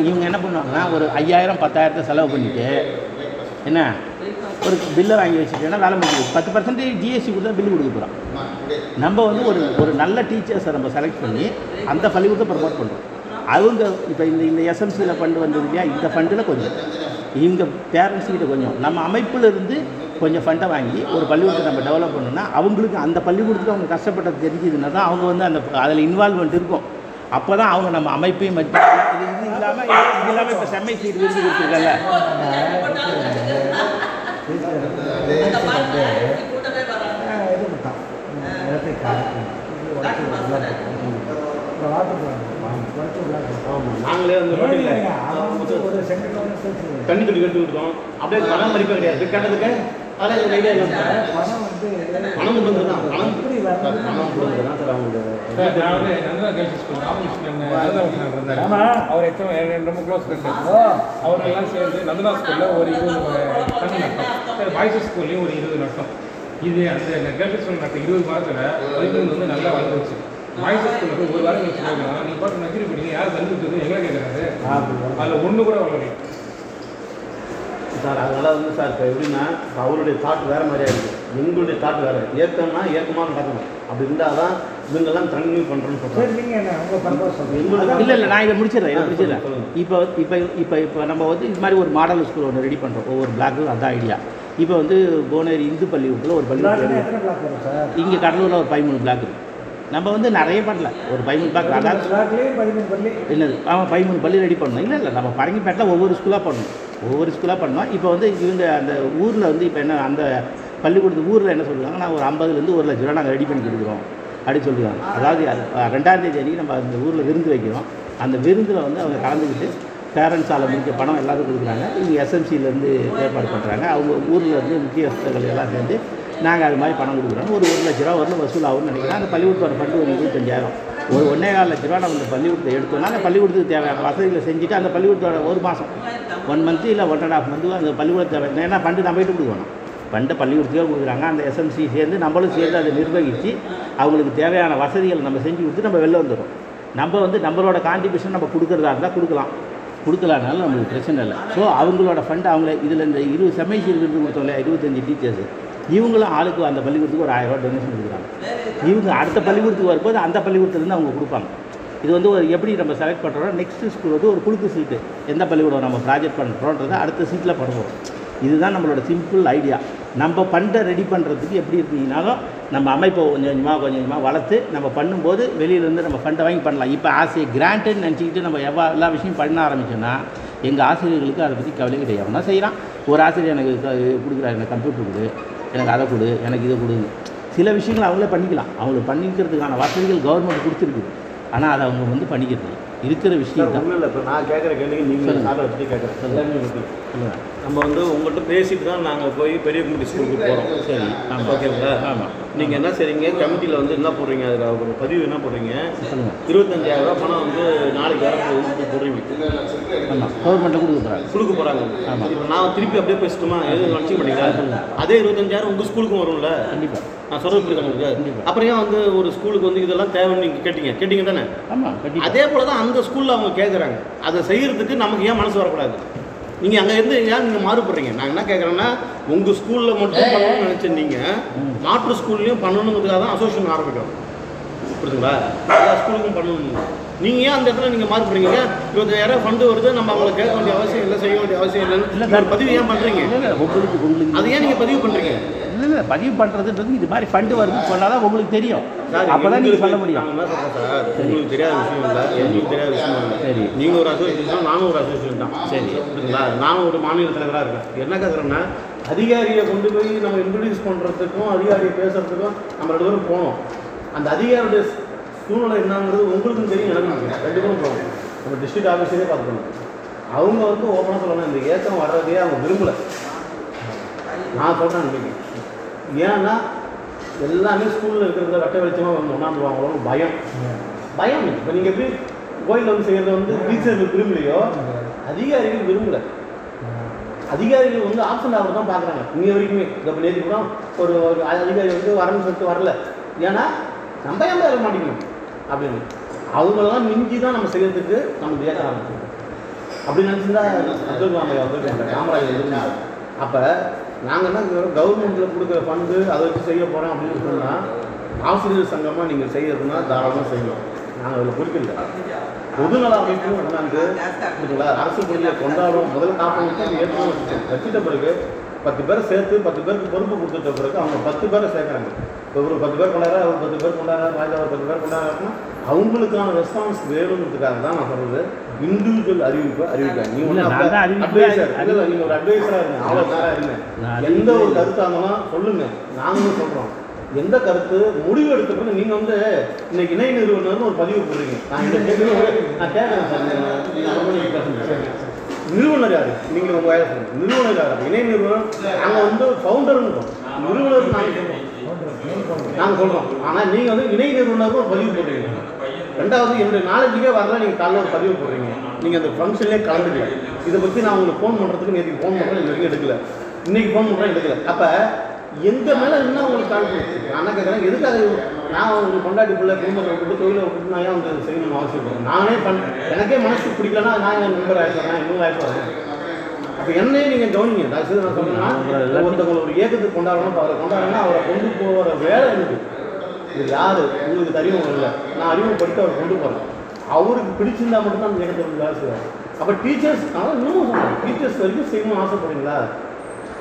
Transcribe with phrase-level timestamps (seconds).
[0.08, 2.66] இவங்க என்ன பண்ணுவாங்கன்னா ஒரு ஐயாயிரம் பத்தாயிரத்தை செலவு பண்ணிவிட்டு
[3.68, 3.80] என்ன?
[4.66, 8.14] ஒரு பில்லை வாங்கி வச்சுட்டேன்னா வேலை முடிஞ்சு பத்து பர்சன்டேஜ் ஜிஎஸ்டி கொடுத்தா பில்லு கொடுக்க போகிறோம்
[9.04, 11.44] நம்ம வந்து ஒரு ஒரு நல்ல டீச்சர்ஸை நம்ம செலக்ட் பண்ணி
[11.92, 13.04] அந்த பள்ளிக்கூடத்தை ப்ரமோட் பண்ணுறோம்
[13.56, 13.82] அவங்க
[14.12, 15.84] இப்போ இந்த இந்த எஸ்எம்சியில் ஃபண்டு வந்தது இல்லையா?
[15.92, 16.74] இந்த ஃபண்டில் கொஞ்சம்.
[17.44, 17.62] இவங்க
[17.94, 18.74] பேரண்ட்ஸ்கிட்ட கொஞ்சம்.
[18.84, 19.76] நம்ம அமைப்பில் இருந்து
[20.20, 25.08] கொஞ்சம் ஃபண்டை வாங்கி ஒரு பள்ளிக்கூடத்தை நம்ம டெவலப் பண்ணோம்னா அவங்களுக்கு அந்த பள்ளிக்கூடத்துக்கு அவங்க கஷ்டப்பட்டது தெரிஞ்சதுன்னா தான்
[25.08, 26.84] அவங்க வந்து அந்த அதில் இன்வால்மெண்ட் இருக்கும்.
[27.30, 28.82] அப்போ தான் அவங்க நம்ம அமைப்பையும் மதிப்பு
[29.14, 31.90] இது இது இல்லாமல் இது இல்லாமல் இப்போ செம்மை சீட் விருது கொடுத்துருக்கல
[44.02, 44.56] நாங்களே வந்து
[47.08, 49.24] தண்ணி தொட்டி கட்டி விட்டோம் அப்படியே பணம் மதிப்பே கிடையாது.
[49.32, 49.70] கேட்டதுக்கு
[50.20, 50.86] எனக்கு ஐடியா இல்லை
[52.36, 55.18] பணம் கொடுக்குறது தான் பணம் பணம் கொடுக்குறது தான் சார் அவங்களுக்கு
[58.30, 58.54] வந்து.
[59.12, 59.52] அவர் எத்தனை
[59.88, 60.26] ரொம்ப க்ளோஸ்
[61.24, 63.20] அவர் எல்லாம் சேர்ந்து நந்தனா ஸ்கூல்ல ஒரு இருபது
[63.80, 64.32] தண்ணி நட்டோம்.
[64.50, 66.10] சார் பாய்ஸ் ஸ்கூல்லையும் ஒரு இருபது நட்டோம்.
[66.68, 67.08] இது அந்த
[67.38, 68.60] கேர்ள்ஸ் ஸ்கூல் நட்ட இருபது மாதத்துல
[68.92, 70.16] மதிப்பெண் வந்து நல்லா வளர்ந்துச்சு
[70.62, 74.44] பாய்ஸ் ஸ்கூல்ல ஒரு வாரம் கழிச்சு போயிருக்காங்க நீ பாட்டு நச்சிரி போட்டீங்க யார் விட்டுறது எங்களை கேட்குறாரு.
[75.20, 76.08] அதில் ஒன்று கூட வளரல
[78.04, 82.20] சார் அதனால வந்து சார் இப்போ எப்படின்னா இப்போ அவருடைய தாட் வேறு மாதிரியா இருக்குது எங்களுடைய தாட் வேறு.
[82.42, 84.54] ஏற்கனவே ஏற்கமாக நடக்கணும் அப்படி இருந்தால் தான்
[84.90, 89.42] இவங்கெல்லாம் கண்டினியூ பண்ணுறோன்னு சொல்கிறாங்க இல்லை இல்லை நான் இதை முடிச்சிடுறேன் இதை முடிச்சிடுறேன்.
[89.82, 93.32] இப்போ இப்போ இப்போ இப்போ நம்ம வந்து இது மாதிரி ஒரு மாடல் ஸ்கூல் ஒன்று ரெடி பண்ணுறோம் ஒவ்வொரு
[93.36, 94.18] பிளாக்கும் அதான் ஐடியா
[94.62, 94.96] இப்போ வந்து
[95.32, 99.46] புவனேரி இந்து பள்ளிக்கூடத்தில் ஒரு பள்ளிக்கூடம் இங்கே கடலூரில் ஒரு பதிமூணு பிளாக் இருக்குது
[99.94, 100.88] நம்ம வந்து நிறைய பண்ணல.
[101.12, 102.08] ஒரு பதிமூணு பிளாக் அதாவது
[103.34, 103.54] என்னது?
[103.70, 104.84] ஆமாம் பதிமூணு பள்ளி ரெடி பண்ணணும்.
[104.86, 106.74] இல்லை இல்லை நம்ம பரங்கிப்பேட்டில் ஒவ்வொரு ஸ்கூலாக பண்ணணும்.
[107.06, 108.92] ஒவ்வொரு ஸ்கூலாக பண்ணோம் இப்போ வந்து இவங்க அந்த
[109.24, 110.22] ஊரில் வந்து இப்போ என்ன அந்த
[110.84, 114.02] பள்ளிக்கூடத்து ஊரில் என்ன சொல்லுவாங்க நான் ஒரு ஐம்பதுலேருந்து ஒரு லட்ச ரூபா நாங்கள் ரெடி பண்ணி கொடுக்குறோம்
[114.44, 115.00] அப்படின்னு சொல்லுவாங்க.
[115.18, 115.42] அதாவது
[115.94, 117.86] ரெண்டாந்தேதி தேதி அன்றைக்கி நம்ம அந்த ஊரில் விருந்து வைக்கிறோம்.
[118.24, 119.68] அந்த விருந்தில் வந்து அவங்க கலந்துக்கிட்டு
[120.14, 121.84] பேரண்ட்ஸால் முக்கிய பணம் எல்லாரும் கொடுக்குறாங்க.
[121.98, 122.92] இவங்க எஸ்எம்சியிலேருந்து
[123.24, 125.96] ஏற்பாடு பண்ணுறாங்க அவங்க ஊரில் இருந்து முக்கியஸ்தர்கள் எல்லாம் சேர்ந்து
[126.46, 127.48] நாங்கள் அது மாதிரி பணம் கொடுக்குறோம்.
[127.56, 129.18] ஒரு ஒரு லட்ச ரூபா வரலும் வசூலாகும்னு நினைக்கிறேன்.
[129.20, 130.74] அந்த பள்ளிக்கூடத்தோட ஃபண்டு ஒரு இருபத்தஞ்சாயிரம்.
[131.14, 134.90] ஒரு ஒன்றே கால் லட்ச ரூபா நம்ம இந்த பள்ளிக்கூடத்தை எடுத்தோம்னா அந்த பள்ளிக்கூடத்துக்கு தேவையான வசதிகளை செஞ்சுட்டு அந்த
[134.94, 135.92] பள்ளிக்கூடத்தோட ஒரு மாதம்
[136.52, 139.70] ஒன் மந்த்து இல்லை ஒன் அண்ட் ஆஃப் மந்த்து அந்த பள்ளிக்கூடத்தை ஏன்னா ஃபண்டு நம்ம போயிட்டு கொடுக்கணும்.
[140.12, 141.24] பண்டு பள்ளிக்கூடத்துக்கே கொடுக்குறாங்க.
[141.32, 143.50] அந்த எஸ்எம்சி சேர்ந்து நம்மளும் சேர்ந்து அதை நிர்வகித்து
[144.02, 146.52] அவங்களுக்கு தேவையான வசதிகள் நம்ம செஞ்சு கொடுத்து நம்ம வெளில வந்துடும்
[147.00, 149.50] நம்ம வந்து நம்மளோட கான்ட்ரிபியூஷன் நம்ம கொடுக்குறதா இருந்தால் கொடுக்கலாம்.
[150.04, 151.38] கொடுக்கலனாலும் நம்மளுக்கு பிரச்சனை இல்லை.
[151.54, 155.42] ஸோ அவங்களோட ஃபண்ட் அவங்கள இதில் இந்த இருபது செம்மைசி விருது இல்லையா இருபத்தஞ்சி டீச்சர்ஸ்
[155.96, 158.26] இவங்களும் ஆளுக்கு அந்த பள்ளிக்கூடத்துக்கு ஒரு ஆயிரம் ரூபா டொனேஷன் கொடுக்குறாங்க.
[158.90, 161.48] இவங்க அடுத்த பள்ளிக்கூடத்துக்கு வரும்போது அந்த பள்ளிக்கூடத்துலேருந்து அவங்க கொடுப்பாங்க.
[162.02, 165.84] இது வந்து ஒரு எப்படி நம்ம செலக்ட் பண்ணுறோம் நெக்ஸ்ட் ஸ்கூல் வந்து ஒரு குழுக்கு சீட்டு எந்த பள்ளிக்கூடம்
[165.86, 167.90] நம்ம ப்ராஜெக்ட் பண்ணுறோன்றதை அடுத்த சீட்டில் பண்ணுவோம்
[168.42, 169.78] இதுதான் நம்மளோட சிம்பிள் ஐடியா
[170.16, 172.38] நம்ம ஃபண்டை ரெடி பண்ணுறதுக்கு எப்படி இருந்தீங்கனாலும்
[172.70, 176.92] நம்ம அமைப்பை கொஞ்சம் கொஞ்சமாக கொஞ்சம் கொஞ்சமாக வளர்த்து நம்ம பண்ணும்போது வெளியிலேருந்து நம்ம ஃபண்டை வாங்கி பண்ணலாம்.
[176.96, 180.12] இப்போ ஆசை கிராண்டுன்னு நினச்சிக்கிட்டு நம்ம எவ்வளோ எல்லா விஷயம் பண்ண ஆரம்பிச்சோன்னா
[180.62, 182.24] எங்கள் ஆசிரியர்களுக்கு அதை பற்றி கவலை கிடையாது.
[182.24, 182.76] அவனா செய்கிறான்
[183.06, 185.24] ஒரு ஆசிரியர் எனக்கு க- கொடுக்குறாரு எனக்கு கம்ப்யூட்டர் கொடு
[185.72, 186.96] எனக்கு அதை கொடு எனக்கு இதை கொடு
[187.56, 188.70] சில விஷயங்கள் அவங்களே பண்ணிக்கலாம்.
[188.80, 191.10] அவங்களுக்கு பண்ணிக்கிறதுக்கான வசதிகள் கவர்மெண்ட் கொடுத்துருக்குது.
[191.56, 192.74] ஆனால் அதை அவங்க வந்து பண்ணிக்கிறது.
[193.06, 195.36] இருக்கிற விஷயம் ஒன்றும் இல்லை இப்போ நான் கேட்குற கேள்விக்கு நீங்கள்.
[195.44, 196.16] சாரை வச்சுட்டு கேட்குறேன்.
[196.28, 197.28] எல்லாமே.
[197.64, 201.92] நம்ம வந்து உங்கள்கிட்ட பேசிட்டு தான் நாங்கள் போய் பெரிய கும்பி ஸ்கூலுக்கு போகிறோம் சரி ஆமாம் ஓகேங்களா?
[202.10, 203.30] ஆமாம் நீங்கள் என்ன செய்றீங்க?
[203.42, 204.44] கமிட்டியில் வந்து என்ன போடுறீங்க?
[204.50, 205.72] அதில் ஒரு பதிவு என்ன போடுறீங்க?
[206.50, 207.64] இருபத்தஞ்சாயிரம் ரூபாய் பணம் வந்து
[207.98, 208.26] நாளைக்கு
[208.58, 209.20] வந்து போடுறீங்க.
[210.12, 212.26] ஆமாம் கவர்மெண்ட்டை கொடுக்க போகிறாங்க கொடுக்க போகிறாங்க ஆமா.
[212.34, 213.60] இப்போ நான் திருப்பி அப்படியே பேசட்டுமா?
[213.74, 216.50] எதுவும் நினச்சிக்க மாட்டீங்களா அதே இருபத்தஞ்சாயிரம் உங்கள் ஸ்கூலுக்கும் வரும்ல?
[216.74, 218.44] கண்டிப்பாக நான் சொல்கிறது புரியுது உங்களுக்கு.
[218.48, 220.92] அப்புறம் ஏன் வந்து ஒரு ஸ்கூலுக்கு வந்து இதெல்லாம் தேவைன்னு நீங்கள் கேட்டீங்க?
[221.00, 221.42] கேட்டீங்க தானே?
[221.74, 221.96] ஆமாம்
[222.28, 223.96] அதே போல தான் அந்த ஸ்கூலில் அவங்க கேட்குறாங்க
[224.28, 225.96] அதை செய்யறதுக்கு நமக்கு ஏன் மனசு வரக்கூடாது?
[226.62, 228.12] நீங்கள் அங்கே இருந்து ஏன் நீங்கள் மாறுபடுறீங்க?
[228.18, 228.86] நான் என்ன கேட்குறேன்னா
[229.34, 231.74] உங்கள் ஸ்கூலில் மட்டும் பண்ணணும்னு நினச்ச நீங்கள் ம்.
[231.84, 234.10] மாற்று ஸ்கூல்லையும் பண்ணணுங்கிறதுக்காக தான் அசோசியேஷன் ஆரம்பிக்கிறோம்.
[235.00, 235.34] புரியுதுங்களா?
[235.76, 236.64] எல்லா ஸ்கூலுக்கும் பண்ணணும்.
[237.22, 238.50] நீங்கள் ஏன் அந்த இடத்துல நீங்கள் மாறுபடுறீங்க?
[238.90, 242.42] இருபத்தாயிரம் ஃபண்டு வருது நம்ம அவங்கள கேட்க வேண்டிய அவசியம் இல்லை செய்ய வேண்டிய அவசியம் இல்லைன்னு இல்லை இல்லை
[242.54, 243.22] பதிவு ஏன் பண்ணுறீங்க
[244.38, 245.32] அதை ஏன் நீங்கள் பதிவு பண்ணுறீங்க
[245.78, 248.84] இல்லை இல்லை பதிவு பண்ணுறதுன்றது இது மாதிரி ஃபண்டு வருது சொன்னால் தான் உங்களுக்கு தெரியும்.
[249.34, 250.26] அப்போ தான் நீங்கள் சொல்ல முடியும்.
[250.38, 251.06] நான் சார்.
[251.22, 252.22] உங்களுக்கு தெரியாத விஷயம் இல்லை.
[252.42, 253.36] எங்களுக்கு தெரியாத விஷயம் இல்லை.
[253.44, 253.64] சரி.
[253.80, 255.52] நீங்கள் ஒரு அசோசியேஷன் தான் நானும் ஒரு அசோசியேஷன் தான்.
[255.72, 255.90] சரி.
[256.08, 256.42] புரியுதுங்களா?
[256.64, 258.02] நானும் ஒரு மாநில தலைவராக இருக்கேன்.
[258.04, 258.60] என்ன கேட்குறேன்னா
[259.14, 263.56] அதிகாரியை கொண்டு போய் நம்ம இன்ட்ரடியூஸ் பண்ணுறதுக்கும் அதிகாரியை பேசுறதுக்கும் நம்ம ரெண்டு பேரும் போனோம்.
[264.18, 264.82] அந்த அதிகாரியுடைய
[265.46, 267.22] சூழ்நிலை என்னங்கிறது உங்களுக்கும் தெரியும் தெரியும்.
[267.46, 269.68] ரெண்டு பேரும் போகணும் நம்ம டிஸ்ட்ரிக்ட் ஆஃபீஸரே பார்த்துக்கணும்.
[270.38, 271.48] அவங்க வந்து ஓப்பனாக சொல்லணும்.
[271.50, 272.94] இந்த ஏக்கம் வர்றதையே அவங்க விரும்பலை.
[274.58, 275.30] நான் சொல்கிறேன் இன்னைக்கு.
[276.26, 276.54] ஏன்னா
[277.46, 280.34] எல்லாமே ஸ்கூலில் இருக்கிறத வெட்ட வெளிச்சமாக வந்து உணர்ந்துருவாங்களோ பயம்.
[281.18, 282.08] பயம் இப்போ நீங்கள் எப்படி
[282.68, 284.58] கோயிலில் வந்து செய்கிறத வந்து டீச்சர்கள் விரும்பலையோ
[285.30, 286.20] அதிகாரிகள் விரும்பலை.
[287.54, 289.22] அதிகாரிகள் வந்து ஆப்ஷன் ஆகிறது தான் பார்க்குறாங்க.
[289.36, 289.86] இங்கே வரைக்குமே.
[289.98, 290.56] இப்போ நேற்று கூட
[291.02, 292.92] ஒரு ஒரு அதிகாரி வந்து வரணும்னு சொல்லிட்டு வரல.
[293.46, 293.64] ஏன்னா
[294.26, 295.22] நம்ம ஏன் வர மாட்டேங்கணும்
[295.72, 296.00] அப்படின்னு.
[296.58, 299.24] அவங்களெல்லாம் மிஞ்சி தான் நம்ம செய்கிறதுக்கு நம்ம ஏற்க ஆரம்பிச்சிருக்கோம்.
[300.06, 300.62] அப்படி நினச்சிருந்தா
[301.12, 302.92] அப்துல் காமராஜ் ஐயா காமராஜர்
[303.44, 303.62] அப்போ
[304.26, 304.60] நாங்கள் என்ன
[304.96, 307.84] கவர்மெண்ட்டில் கொடுக்குற ஃபண்டு அதை வச்சு செய்ய போகிறோம் அப்படின்னு சொன்னால்
[308.48, 310.82] ஆசிரியர் சங்கமாக நீங்கள் செய்யறதுனா தாராளமாக செய்யணும்
[311.18, 312.04] நாங்கள் அதில் குறிக்கல
[312.76, 314.02] பொதுநல அமைப்பு கொண்டாந்து
[314.96, 317.32] அரசு பள்ளியை கொண்டாடும் முதல்ல நாற்பது வருஷம் ஏற்கனவே
[317.70, 318.32] வச்சுட்ட பிறகு
[318.84, 322.10] பத்து பேரை சேர்த்து பத்து பேருக்கு பொறுப்பு கொடுத்துட்ட பிறகு அவங்க பத்து பேரை சேர்க்குறாங்க.
[322.44, 325.52] இப்போ ஒரு பத்து பேர் கொண்டாடுறா ஒரு பத்து பேர் கொண்டாடுறா ராஜா ஒரு பத்து பேர் கொண்டாடுறாருன்னா
[325.90, 328.66] அவங்களுக்கான ரெஸ்பான்ஸ் வேணுங்கிறதுக்காக தான் நான் சொல்றது.
[328.84, 333.74] இண்டிவிஜுவல் அறிவிப்பு அறிவிக்காங்க தான் அறிவிப்பு- அட்வைசர் இல்லை நீங்க ஒரு அட்வைசராக இருங்க ஆலோசகராக இருங்க.
[334.02, 335.84] நான் எந்த ஒரு கருத்தாக இருந்தாலும் சொல்லுங்க.
[336.16, 336.90] நாங்களும் சொல்றோம்.
[337.34, 338.12] எந்த கருத்து?
[338.26, 341.56] முடிவு எடுத்த பிறகு நீங்க வந்து இன்னைக்கு இணை நிறுவனர்னு ஒரு பதிவு போடுறீங்க.
[341.70, 341.98] நான் இந்த
[342.78, 345.16] நான் கேட்குறேன் பேசுங்க.
[345.74, 346.30] நிறுவனர் யாரு?
[346.54, 347.54] நீங்க உங்க வயசு சொல்லுங்க.
[347.54, 348.06] நிறுவனர் யாரு?
[348.06, 348.64] இணை நிறுவனர்
[349.02, 350.12] நாங்க வந்து ஃபவுண்டர்னு
[350.68, 352.76] நிறுவனர் நாங்க சொல்றோம்.
[352.76, 353.42] நாங்க சொல்றோம்.
[353.44, 355.67] ஆனா நீங்க வந்து இணை நிறுவனரும் ஒரு பதிவு போடுறீங்க.
[356.20, 358.68] ரெண்டாவது என்னுடைய நாலேஜுக்கே வரல நீங்க காலைல ஒரு பதிவு போடுறீங்க.
[359.02, 360.26] நீங்க அந்த ஃபங்க்ஷன்லேயே கலந்துக்கல
[360.68, 363.16] இதை பத்தி நான் உங்களுக்கு ஃபோன் பண்றதுக்கு நேற்று ஃபோன் பண்றேன் இது வரைக்கும் எடுக்கல.
[363.68, 364.56] இன்னைக்கு ஃபோன் பண்றேன் எடுக்கல.
[364.72, 364.82] அப்ப
[365.70, 368.16] எங்க மேல என்ன உங்களுக்கு கான்ஃபிடன்ஸ் நான் கேட்குறேன் எதுக்காக
[368.74, 372.26] நான் ஒரு கொண்டாடி பிள்ளை குடும்பத்தை விட்டுட்டு தொழிலை விட்டுட்டு நான் ஏன் வந்து செய்யணும்னு அவசியம்.
[372.30, 372.82] நானே பண்
[373.14, 375.88] எனக்கே மனசு பிடிக்கலன்னா நான் என் நண்பர் ஆயிடுறேன் இன்னும் ஆயிடுறேன்
[376.80, 377.86] அப்போ என்னையே நீங்கள் கவனிங்க.
[377.94, 378.68] தயவுசெய்து நான் சொல்றேன்னா
[379.24, 382.76] ஒருத்தவங்களை ஒரு இயக்கத்துக்கு கொண்டாடணும் அவரை கொண்டாடணும்னா அவரை கொண்டு போகிற வேலை எனக்கு
[383.58, 384.00] இது யார்?
[384.26, 385.08] உங்களுக்கு தெரியும் இல்லை.
[385.36, 386.66] நான் அறிமுகப்படுத்தி அவரை கொண்டு போகிறேன்
[387.16, 389.24] அவருக்கு பிடிச்சிருந்தா மட்டும்தான் அந்த இடத்துல வந்து வேலை செய்வார்.
[389.60, 392.76] அப்போ டீச்சர்ஸ் ஆனால் இன்னும் சொல்கிறேன் டீச்சர்ஸ் வரைக்கும் செய்யணும்னு ஆசைப்படுறீங்களா?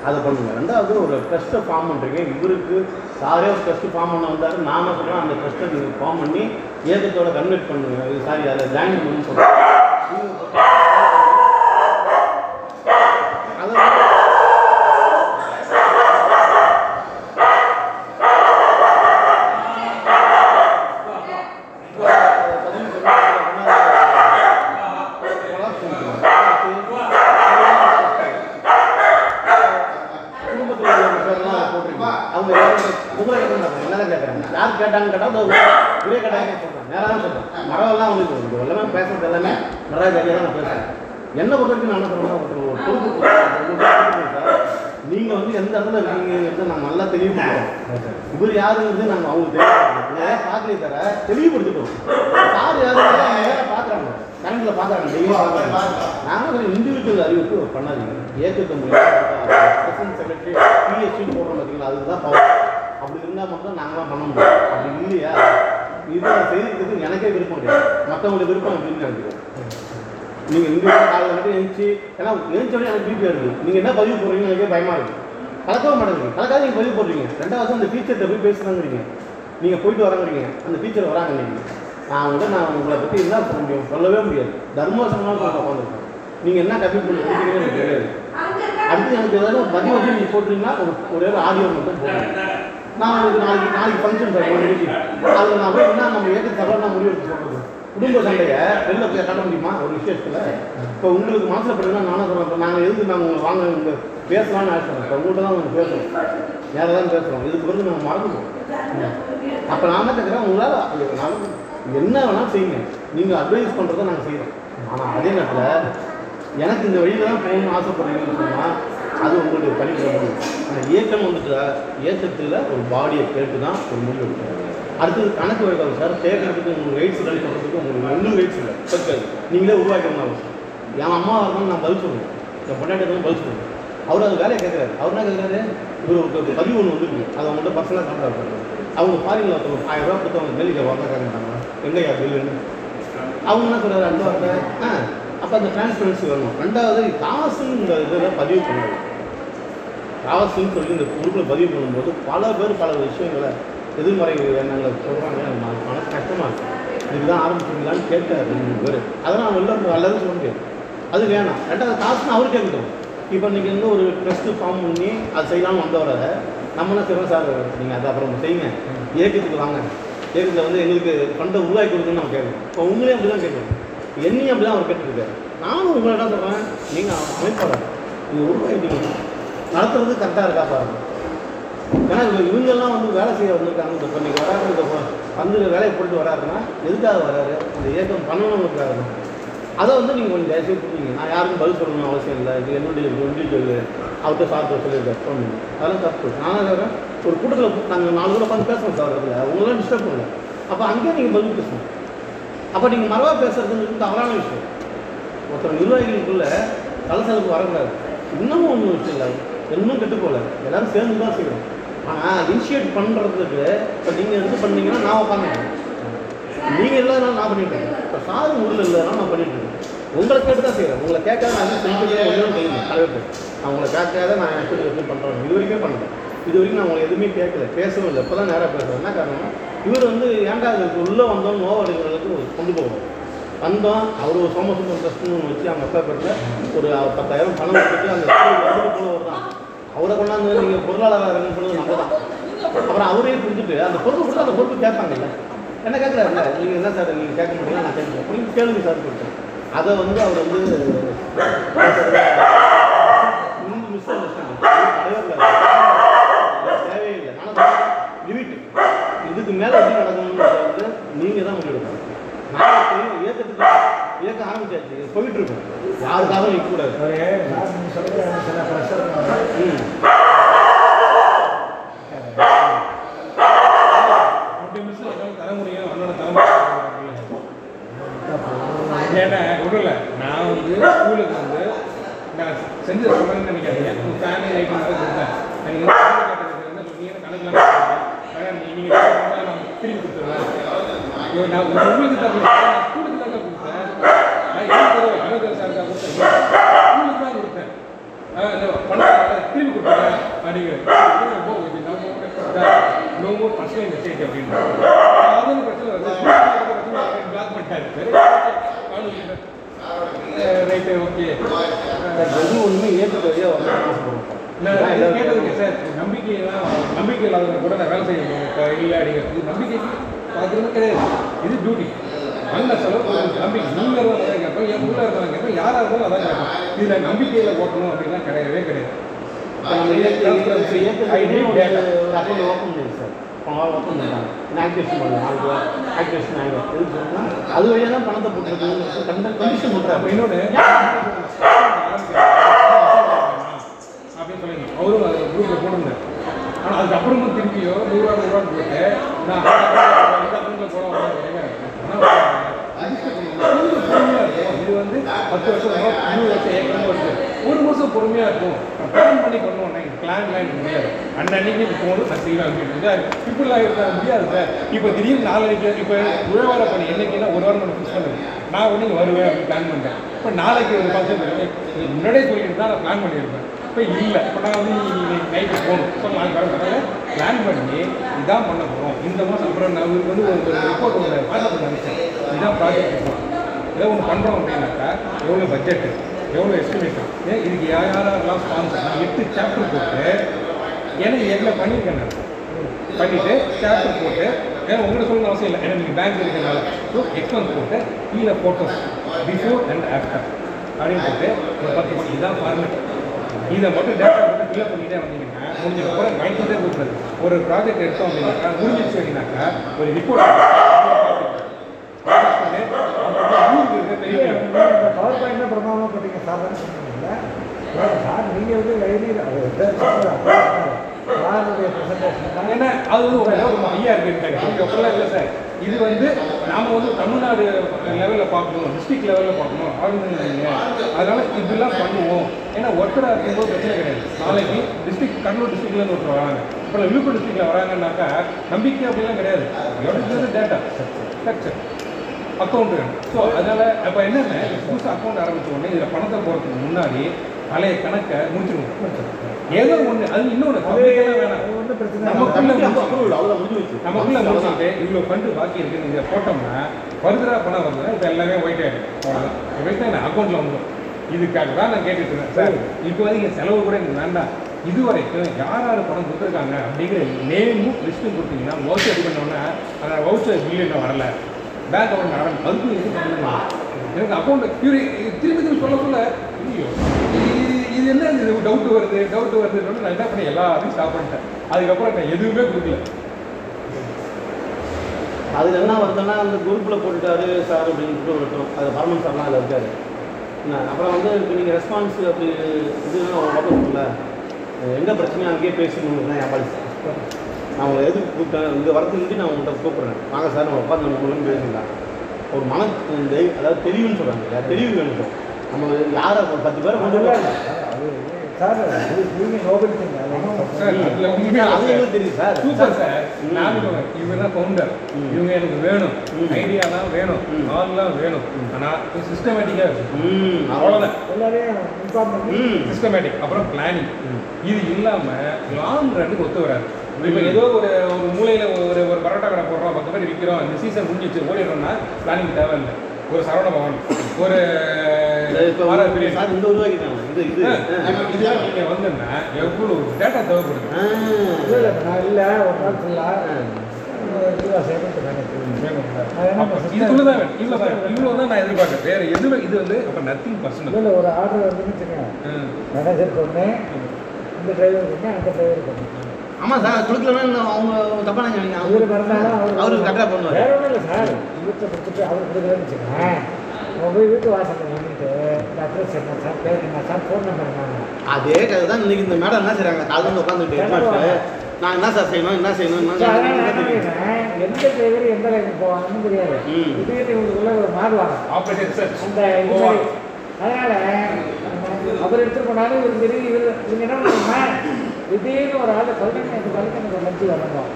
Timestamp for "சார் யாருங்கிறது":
52.56-53.28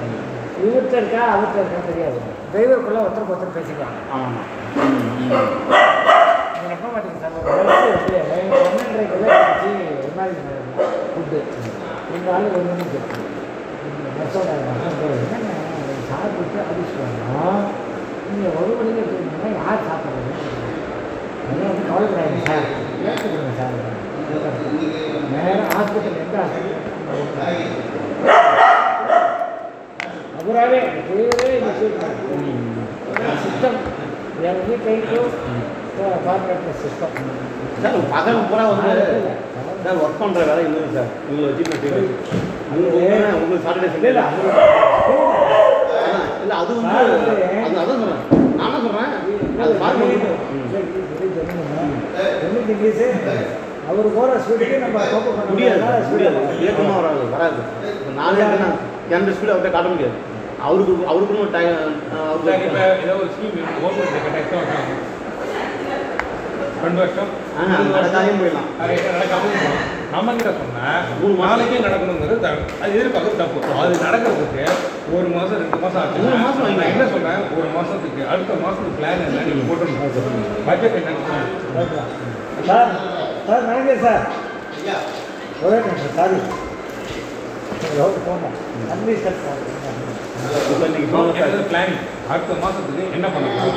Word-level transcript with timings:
இவர்கிட்ட 0.64 0.96
இருக்கா 1.02 1.22
அவர்கிட்ட 1.34 1.62
இருக்கா 1.64 1.80
தெரியாது. 1.90 2.18
டிரைவருக்குள்ள 2.52 3.00
ஒருத்தருக்கு 3.04 3.34
ஒருத்தர் 3.36 3.58
பேசிக்கலாம் 3.58 3.96
ஆமாம் 4.18 4.48
நம்ப 6.72 6.86
மாட்டீங்க 6.94 7.20
சார். 7.22 7.38
பன்னெண்டரைக்குள்ள 8.66 9.26
வச்சு 9.46 9.72
ஒரு 10.04 10.14
மாதிரி 10.18 10.36
ஃபுட்டு 11.14 11.40
இந்த 12.16 12.28
ஆள் 12.36 12.52
ஒரு 12.58 12.66
மணிக்கு 12.70 13.00
பஸ்ஸோட 14.18 14.50
சாப்பிட்டு 16.10 16.60
அடிச்சுட்டோம்னா 16.70 17.46
நீங்கள் 18.30 18.56
ஒரு 18.60 18.72
மணிக்கு 18.80 19.02
எடுத்துக்கிட்டீங்கன்னா 19.04 19.52
யார் 19.60 19.88
சாப்பிட்றது? 19.90 20.32
அதெல்லாம் 21.44 21.72
வந்து 21.72 21.88
கவலைப்படாதீங்க 21.90 22.46
சார். 22.50 22.68
ஏற்றுக்கொடுங்க 23.08 23.54
சார். 23.60 23.78
நேரம் 25.34 25.70
ஹாஸ்பிட்டல் 25.74 26.20
எந்த 26.24 26.36
ஹாஸ்பிட்டல் 26.42 26.91
அவராகவே 30.38 30.80
இந்த 31.54 31.72
system 33.44 33.78
every 34.50 34.76
time 34.86 35.04
corporate 36.26 36.82
system 36.82 37.16
sir 37.82 37.98
பகல் 38.12 38.48
பூரா 38.50 38.66
வந்து 38.72 38.94
சார் 39.84 40.02
ஒர்க் 40.02 40.22
பண்ணுற 40.22 40.42
வேலை 40.50 40.64
இல்லை 40.66 40.82
சார் 40.96 41.12
இவங்களை 41.24 41.48
வச்சு 41.48 41.64
உங்களுக்கு 42.68 43.02
உங்களுக்கு 43.36 43.66
சாட்டர்டே 43.66 43.92
சண்டே 43.94 44.12
இல்லை 44.12 44.26
இல்லை 44.34 44.54
இல்லை 46.44 46.56
அது 46.58 46.72
வந்து 46.76 46.96
அது 47.62 47.76
அதான் 47.78 48.02
சொல்கிறேன் 48.02 48.24
நான் 48.58 48.70
என்ன 48.70 48.82
சொல்கிறேன் 48.86 49.12
அது 49.62 49.74
பாருங்க 49.82 50.06
அவர் 53.92 54.10
போகிற 54.18 54.34
ஸ்பீடுக்கு 54.44 54.84
நம்ம 54.84 55.00
கோப்பை 55.14 55.32
பண்ண 55.38 55.50
முடியாது. 55.52 56.10
முடியாது 56.12 56.42
ஏக்கமாக 56.68 56.98
வராது 57.00 57.24
வராது. 57.36 57.62
இப்போ 57.94 58.12
நானே 58.20 58.44
என்ன 58.48 58.68
என் 59.16 59.34
ஸ்பீடு 59.38 59.54
அவர்கிட்ட 59.54 59.72
காட்ட 59.76 59.90
முடியாது. 59.94 60.18
அவருக்கு 60.66 60.94
அவருக்குன்னு 61.12 61.44
ஒரு 61.46 61.54
டைம் 61.54 61.78
ஏதோ 63.04 63.14
ஒரு 63.22 63.30
ஸ்கீம்? 63.36 63.56
ரெண்டு 66.84 67.00
வருஷம்? 67.02 67.32
ஆ, 67.58 67.64
நடக்காதையும் 67.96 68.40
போயிடலாம். 68.42 68.70
அது 68.84 68.94
நடக்காம 69.16 69.42
போகலாம். 69.56 69.82
நம்ம 70.14 70.32
கிட்ட 70.38 70.52
சொன்னா 70.60 70.86
மூணு. 71.20 71.34
நாளைக்கே 71.42 71.80
நடக்கணுங்கிறது 71.86 72.48
அது 72.84 72.94
எதிர்பார்க்கறது 72.96 73.42
தப்பு. 73.42 73.60
அது 73.82 73.94
நடக்கிறதுக்கு 74.06 74.64
ஒரு 75.18 75.28
மாசம் 75.36 75.60
ரெண்டு 75.62 75.78
மாசம் 75.84 76.02
ஆச்சு. 76.02 76.24
மூணு 76.24 76.40
மாசம் 76.46 76.64
வைங்க. 76.64 76.80
நான் 76.82 76.92
என்ன 76.94 77.06
சொல்றேன்? 77.14 77.44
ஒரு 77.60 77.68
மாசத்துக்கு 77.78 78.22
அடுத்த 78.34 78.58
மாசத்துக்கு 78.64 78.98
பிளான் 79.00 79.22
என்ன? 79.28 79.46
நீங்க 79.50 79.64
போட்டு 79.70 79.86
budget. 80.68 80.98
Sir 82.70 82.90
sir 83.48 83.66
manager 83.68 84.04
sir 84.06 84.24
ஒரே 85.64 85.78
நிமிஷம் 85.86 86.16
சாரி 86.18 86.38
போனோம் 88.26 88.56
அன்லி 88.94 89.14
சார் 89.24 89.38
பிளானிங் 91.70 92.02
அடுத்த 92.32 92.54
மாசத்துக்கு 92.62 93.04
என்ன 93.18 93.28
பண்ணணும் 93.34 93.76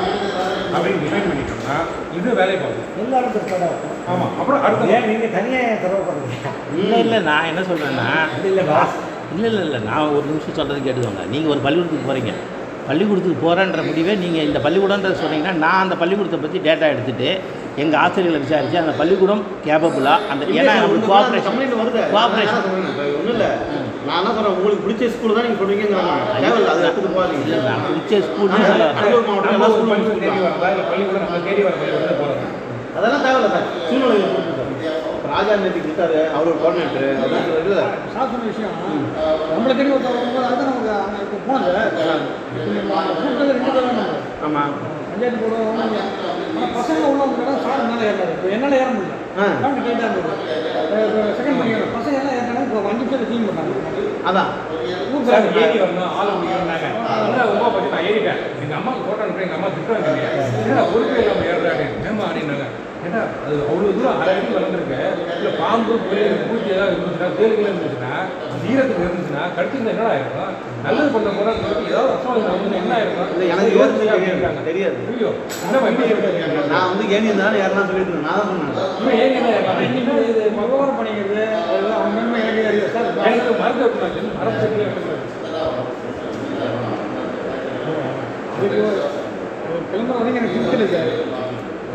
அப்படின்னு 0.73 1.01
டிசைன் 1.03 1.27
பண்ணிட்டோம்னா 1.29 1.75
இது 2.17 2.29
வேலை 2.39 2.55
பார்க்கும் 2.55 2.89
எல்லாரும் 3.03 3.33
பிற்பாடாக 3.35 3.69
இருக்கும் 3.69 3.91
ஆமா. 4.11 4.25
அப்புறம் 4.39 4.63
அடுத்த 4.65 4.91
ஏன் 4.95 5.07
நீங்கள் 5.09 5.33
தனியாக 5.35 5.75
செலவு 5.83 6.03
பண்ணுறீங்க 6.07 6.49
இல்லை 6.77 6.99
இல்லை. 7.05 7.19
நான் 7.29 7.49
என்ன 7.51 7.61
சொல்கிறேன்னா 7.69 8.07
இல்லை 8.49 8.63
பாஸ் 8.71 8.95
இல்லை 9.33 9.47
இல்லை 9.51 9.63
இல்லை. 9.67 9.79
நான் 9.87 10.11
ஒரு 10.15 10.25
நிமிஷம் 10.29 10.57
சொல்கிறது 10.57 10.85
கேட்டுக்கோங்க. 10.87 11.23
நீங்கள் 11.31 11.53
ஒரு 11.53 11.61
பள்ளிக்கூடத்துக்கு 11.65 12.09
போகிறீங்க 12.09 12.33
பள்ளிக்கூடத்துக்கு 12.89 13.43
போகிறேன்ற 13.43 13.81
முடிவே 13.87 14.13
நீங்கள் 14.23 14.47
இந்த 14.49 14.59
பள்ளிக்கூடன்றத 14.65 15.17
சொன்னீங்கன்னா 15.21 15.55
நான் 15.63 15.83
அந்த 15.85 15.95
பள்ளிக்கூடத்தை 16.01 16.39
பற்றி 16.39 16.59
டேட்டா 16.67 16.87
எடுத்துகிட்டு 16.93 17.29
எங்கள் 17.81 17.99
ஆசிரியர்களை 18.01 18.39
விசாரித்து 18.43 18.81
அந்த 18.81 18.93
பள்ளிக்கூடம் 18.99 19.41
கேப்பபுளாக 19.65 20.29
அந்த 20.31 20.43
ஏன்னா 20.57 20.73
நம்மளுக்கு 20.77 21.09
கோஆப்ரேஷன் 21.09 21.57
கோஆப்ரேஷன் 22.13 22.61
ஒன்றும் 23.17 23.33
இல்லை. 23.33 23.49
நான் 24.07 24.19
என்ன 24.19 24.29
சொல்கிறேன் 24.29 24.55
உங்களுக்கு 24.55 24.83
பிடிச்ச 24.85 25.09
ஸ்கூல் 25.13 25.35
தான் 25.35 25.45
நீங்கள் 25.45 25.59
நான் 27.65 27.85
பிடிச்ச 27.87 28.13
போகிறோம் 32.13 32.43
அதெல்லாம் 32.97 33.23
தேவையில்ல 33.23 33.47
சார். 33.53 33.65
இப்போ 33.87 34.09
ராஜா 35.31 35.53
நேற்றுக்கு 35.61 35.89
இருக்காரு 35.89 36.19
அவரோட 36.35 36.53
கோஆர்டினேட்டர் 36.59 37.07
அதான் 37.23 37.45
இல்லை 37.63 37.85
சார் 38.13 38.29
சொன்ன 38.31 38.45
விஷயம். 38.51 38.75
நம்மளை 39.51 39.73
தேடி 39.79 39.91
ஒருத்தர் 39.95 40.15
வரும்போது 40.15 40.45
அதுதான் 40.45 40.69
நமக்கு 41.07 41.37
போனது. 41.47 41.71
ஆமாம் 44.45 44.75
பஞ்சாயத்து 45.09 45.41
போட 45.41 45.55
வந்தாங்க 45.65 45.97
ஆனால் 46.21 46.34
பசங்க 46.75 47.01
உள்ள 47.11 47.21
வந்தாங்க 47.25 47.53
சார் 47.63 47.81
என்னால் 47.83 48.05
ஏறாது 48.05 48.33
இப்போ 48.35 48.47
என்னால் 48.55 48.77
ஏற 48.77 48.87
முடியல. 48.89 49.13
செகண்ட் 51.37 51.59
பண்ணிக்கிறேன் 51.59 51.93
பசங்க 51.95 52.15
எல்லாம் 52.19 52.35
ஏறினாங்க 52.35 52.63
இப்போ 52.67 52.79
அஞ்சு 52.83 53.01
நிமிஷத்தில் 53.01 53.31
தீங்க 53.31 53.47
பண்ணாங்க 53.49 53.73
அதான். 54.29 54.51
ஏறி 55.61 55.77
வரணும் 55.79 56.13
ஆள் 56.17 56.31
முடிக்கணும்னாங்க 56.33 56.87
அதனால 57.13 57.43
உமா 57.53 57.67
பற்றி 57.67 57.89
நான் 57.93 58.07
ஏறிட்டேன். 58.09 58.39
எங்கள் 58.63 58.77
அம்மாவுக்கு 58.79 59.05
ஃபோட்டோ 59.07 59.23
அனுப்பி 59.25 59.45
எங்கள் 59.45 59.57
அம்மா 59.59 59.69
திட்டுறாங்க 59.75 60.09
ஏன்னா 60.63 60.83
பொறுப்பே 60.91 61.19
இல்லாமல் 61.21 61.47
ஏறுறாங்க. 61.49 61.83
ஏமா 62.09 62.23
அப்படின்னாங்க. 62.27 62.65
ஏன்னா 63.05 63.21
அது 63.45 63.55
அவ்வளோ 63.69 63.89
தூரம் 63.97 64.19
அரை 64.21 64.33
அடி 64.37 64.47
வளர்ந்துருக்கு. 64.57 64.99
இல்லை 65.37 65.51
பாம்பு 65.61 65.93
புயல் 66.05 66.39
பூச்சி 66.47 66.69
ஏதாவது 66.75 66.93
இருந்துச்சுன்னா 66.95 67.29
தேலுகள் 67.39 67.69
இருந்துச்சுன்னா 67.71 68.13
ஈரத்துக்கு 68.71 69.03
இருந்துச்சுன்னா 69.05 69.43
கடிச்சிருந்தா 69.57 69.91
என்னடா 69.93 70.11
ஆயிருக்கும் 70.13 70.53
நல்லது 70.85 71.09
பண்ண 71.15 71.29
போகிறா 71.37 71.51
ஏதாவது 71.91 72.45
நடந்துச்சுன்னா 72.47 72.81
என்ன 72.83 72.93
ஆயிருக்கும் 72.97 73.29
இல்லை, 73.35 73.45
எனக்கு 73.53 73.77
யோசிச்சு 73.79 74.65
தெரியாது. 74.69 74.97
ஐயோ 75.13 75.29
என்ன 75.65 76.05
ஏறிட்டாங்க 76.09 76.63
நான் 76.73 76.89
வந்து 76.91 77.05
ஏனி 77.17 77.29
இருந்தாலும் 77.31 77.61
யாரெல்லாம் 77.63 77.89
சொல்லிட்டு 77.91 78.13
இருந்தேன். 78.13 78.27
நான் 78.29 78.39
தான் 78.39 78.49
சொன்னேன். 78.51 79.21
என்ன 79.27 79.47
ஏறலாம்? 79.55 79.81
இன்னும் 79.99 80.23
இது 80.31 80.43
மகவாரம் 80.59 80.97
பண்ணிக்கிறது 80.99 81.43
அதெல்லாம் 81.69 81.99
அவங்க 82.01 82.19
எனக்கு 82.43 82.69
அறியாது 82.71 82.93
சார் 82.95 83.11
எனக்கு 83.29 83.55
மருந்து 83.63 83.83
கிளம்புற 89.89 90.15
வரைக்கும் 90.17 90.39
எனக்கு 90.41 90.69
திருப்தி 90.71 90.97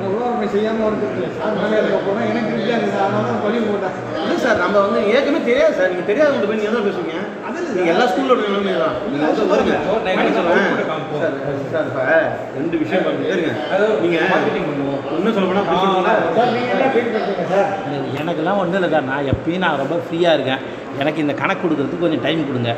சார் 0.01 0.13
உருவாக்கம் 0.13 0.53
செய்யாமல் 0.53 0.85
ஒரு 0.89 0.97
திருப்தி 1.01 1.27
சார் 1.39 1.57
மேலே 1.63 1.79
இருக்க 1.81 1.99
போனால் 2.05 2.29
எனக்கு 2.31 2.51
திருப்தியாக 2.51 2.79
இருந்தது 2.81 3.03
அதனால 3.07 3.35
போட்டேன். 3.71 3.97
இல்லை 4.23 4.37
சார் 4.45 4.61
நம்ம 4.63 4.77
வந்து 4.85 5.01
ஏற்கனவே 5.15 5.41
தெரியாது 5.49 5.75
சார். 5.79 5.91
நீங்கள் 5.93 6.09
தெரியாத 6.11 6.47
போய் 6.51 6.61
நீங்கள் 6.61 6.77
தான் 6.77 6.87
பேசுவீங்க? 6.89 7.17
நீங்கள் 7.77 7.93
எல்லா 7.95 8.07
ஸ்கூலோட 8.13 8.41
நிலைமை 8.47 8.73
தான். 8.85 8.97
நீங்கள் 9.11 9.27
வந்து 9.29 9.45
வருங்க. 9.53 9.75
சார் 11.21 11.37
சார் 11.73 11.89
இப்போ 11.91 12.05
ரெண்டு 12.59 12.77
விஷயம் 12.83 13.05
பாருங்க. 13.07 13.27
இருங்க. 13.35 13.53
நீங்கள் 14.05 14.27
marketing 14.33 14.65
பண்ணுவோம். 14.71 15.03
இன்னும் 15.19 15.37
சொல்ல 15.37 15.47
போனால் 15.51 15.69
சார் 16.39 16.53
நீங்கள் 16.57 16.81
பண்ணுறீங்க 16.97 17.47
சார். 17.55 17.71
எனக்கெல்லாம் 18.23 18.61
ஒன்றும் 18.65 18.81
இல்லை 18.81 18.93
சார். 18.97 19.09
நான் 19.13 19.31
எப்பயும் 19.35 19.65
நான் 19.67 19.81
ரொம்ப 19.85 19.99
ஃப்ரீயாக 20.07 20.37
இருக்கேன். 20.39 20.63
எனக்கு 21.03 21.23
இந்த 21.25 21.35
கணக்கு 21.41 21.63
கொடுக்கறதுக்கு 21.65 22.05
கொஞ்சம் 22.05 22.23
டைம் 22.27 22.41
கொடுங்க. 22.49 22.71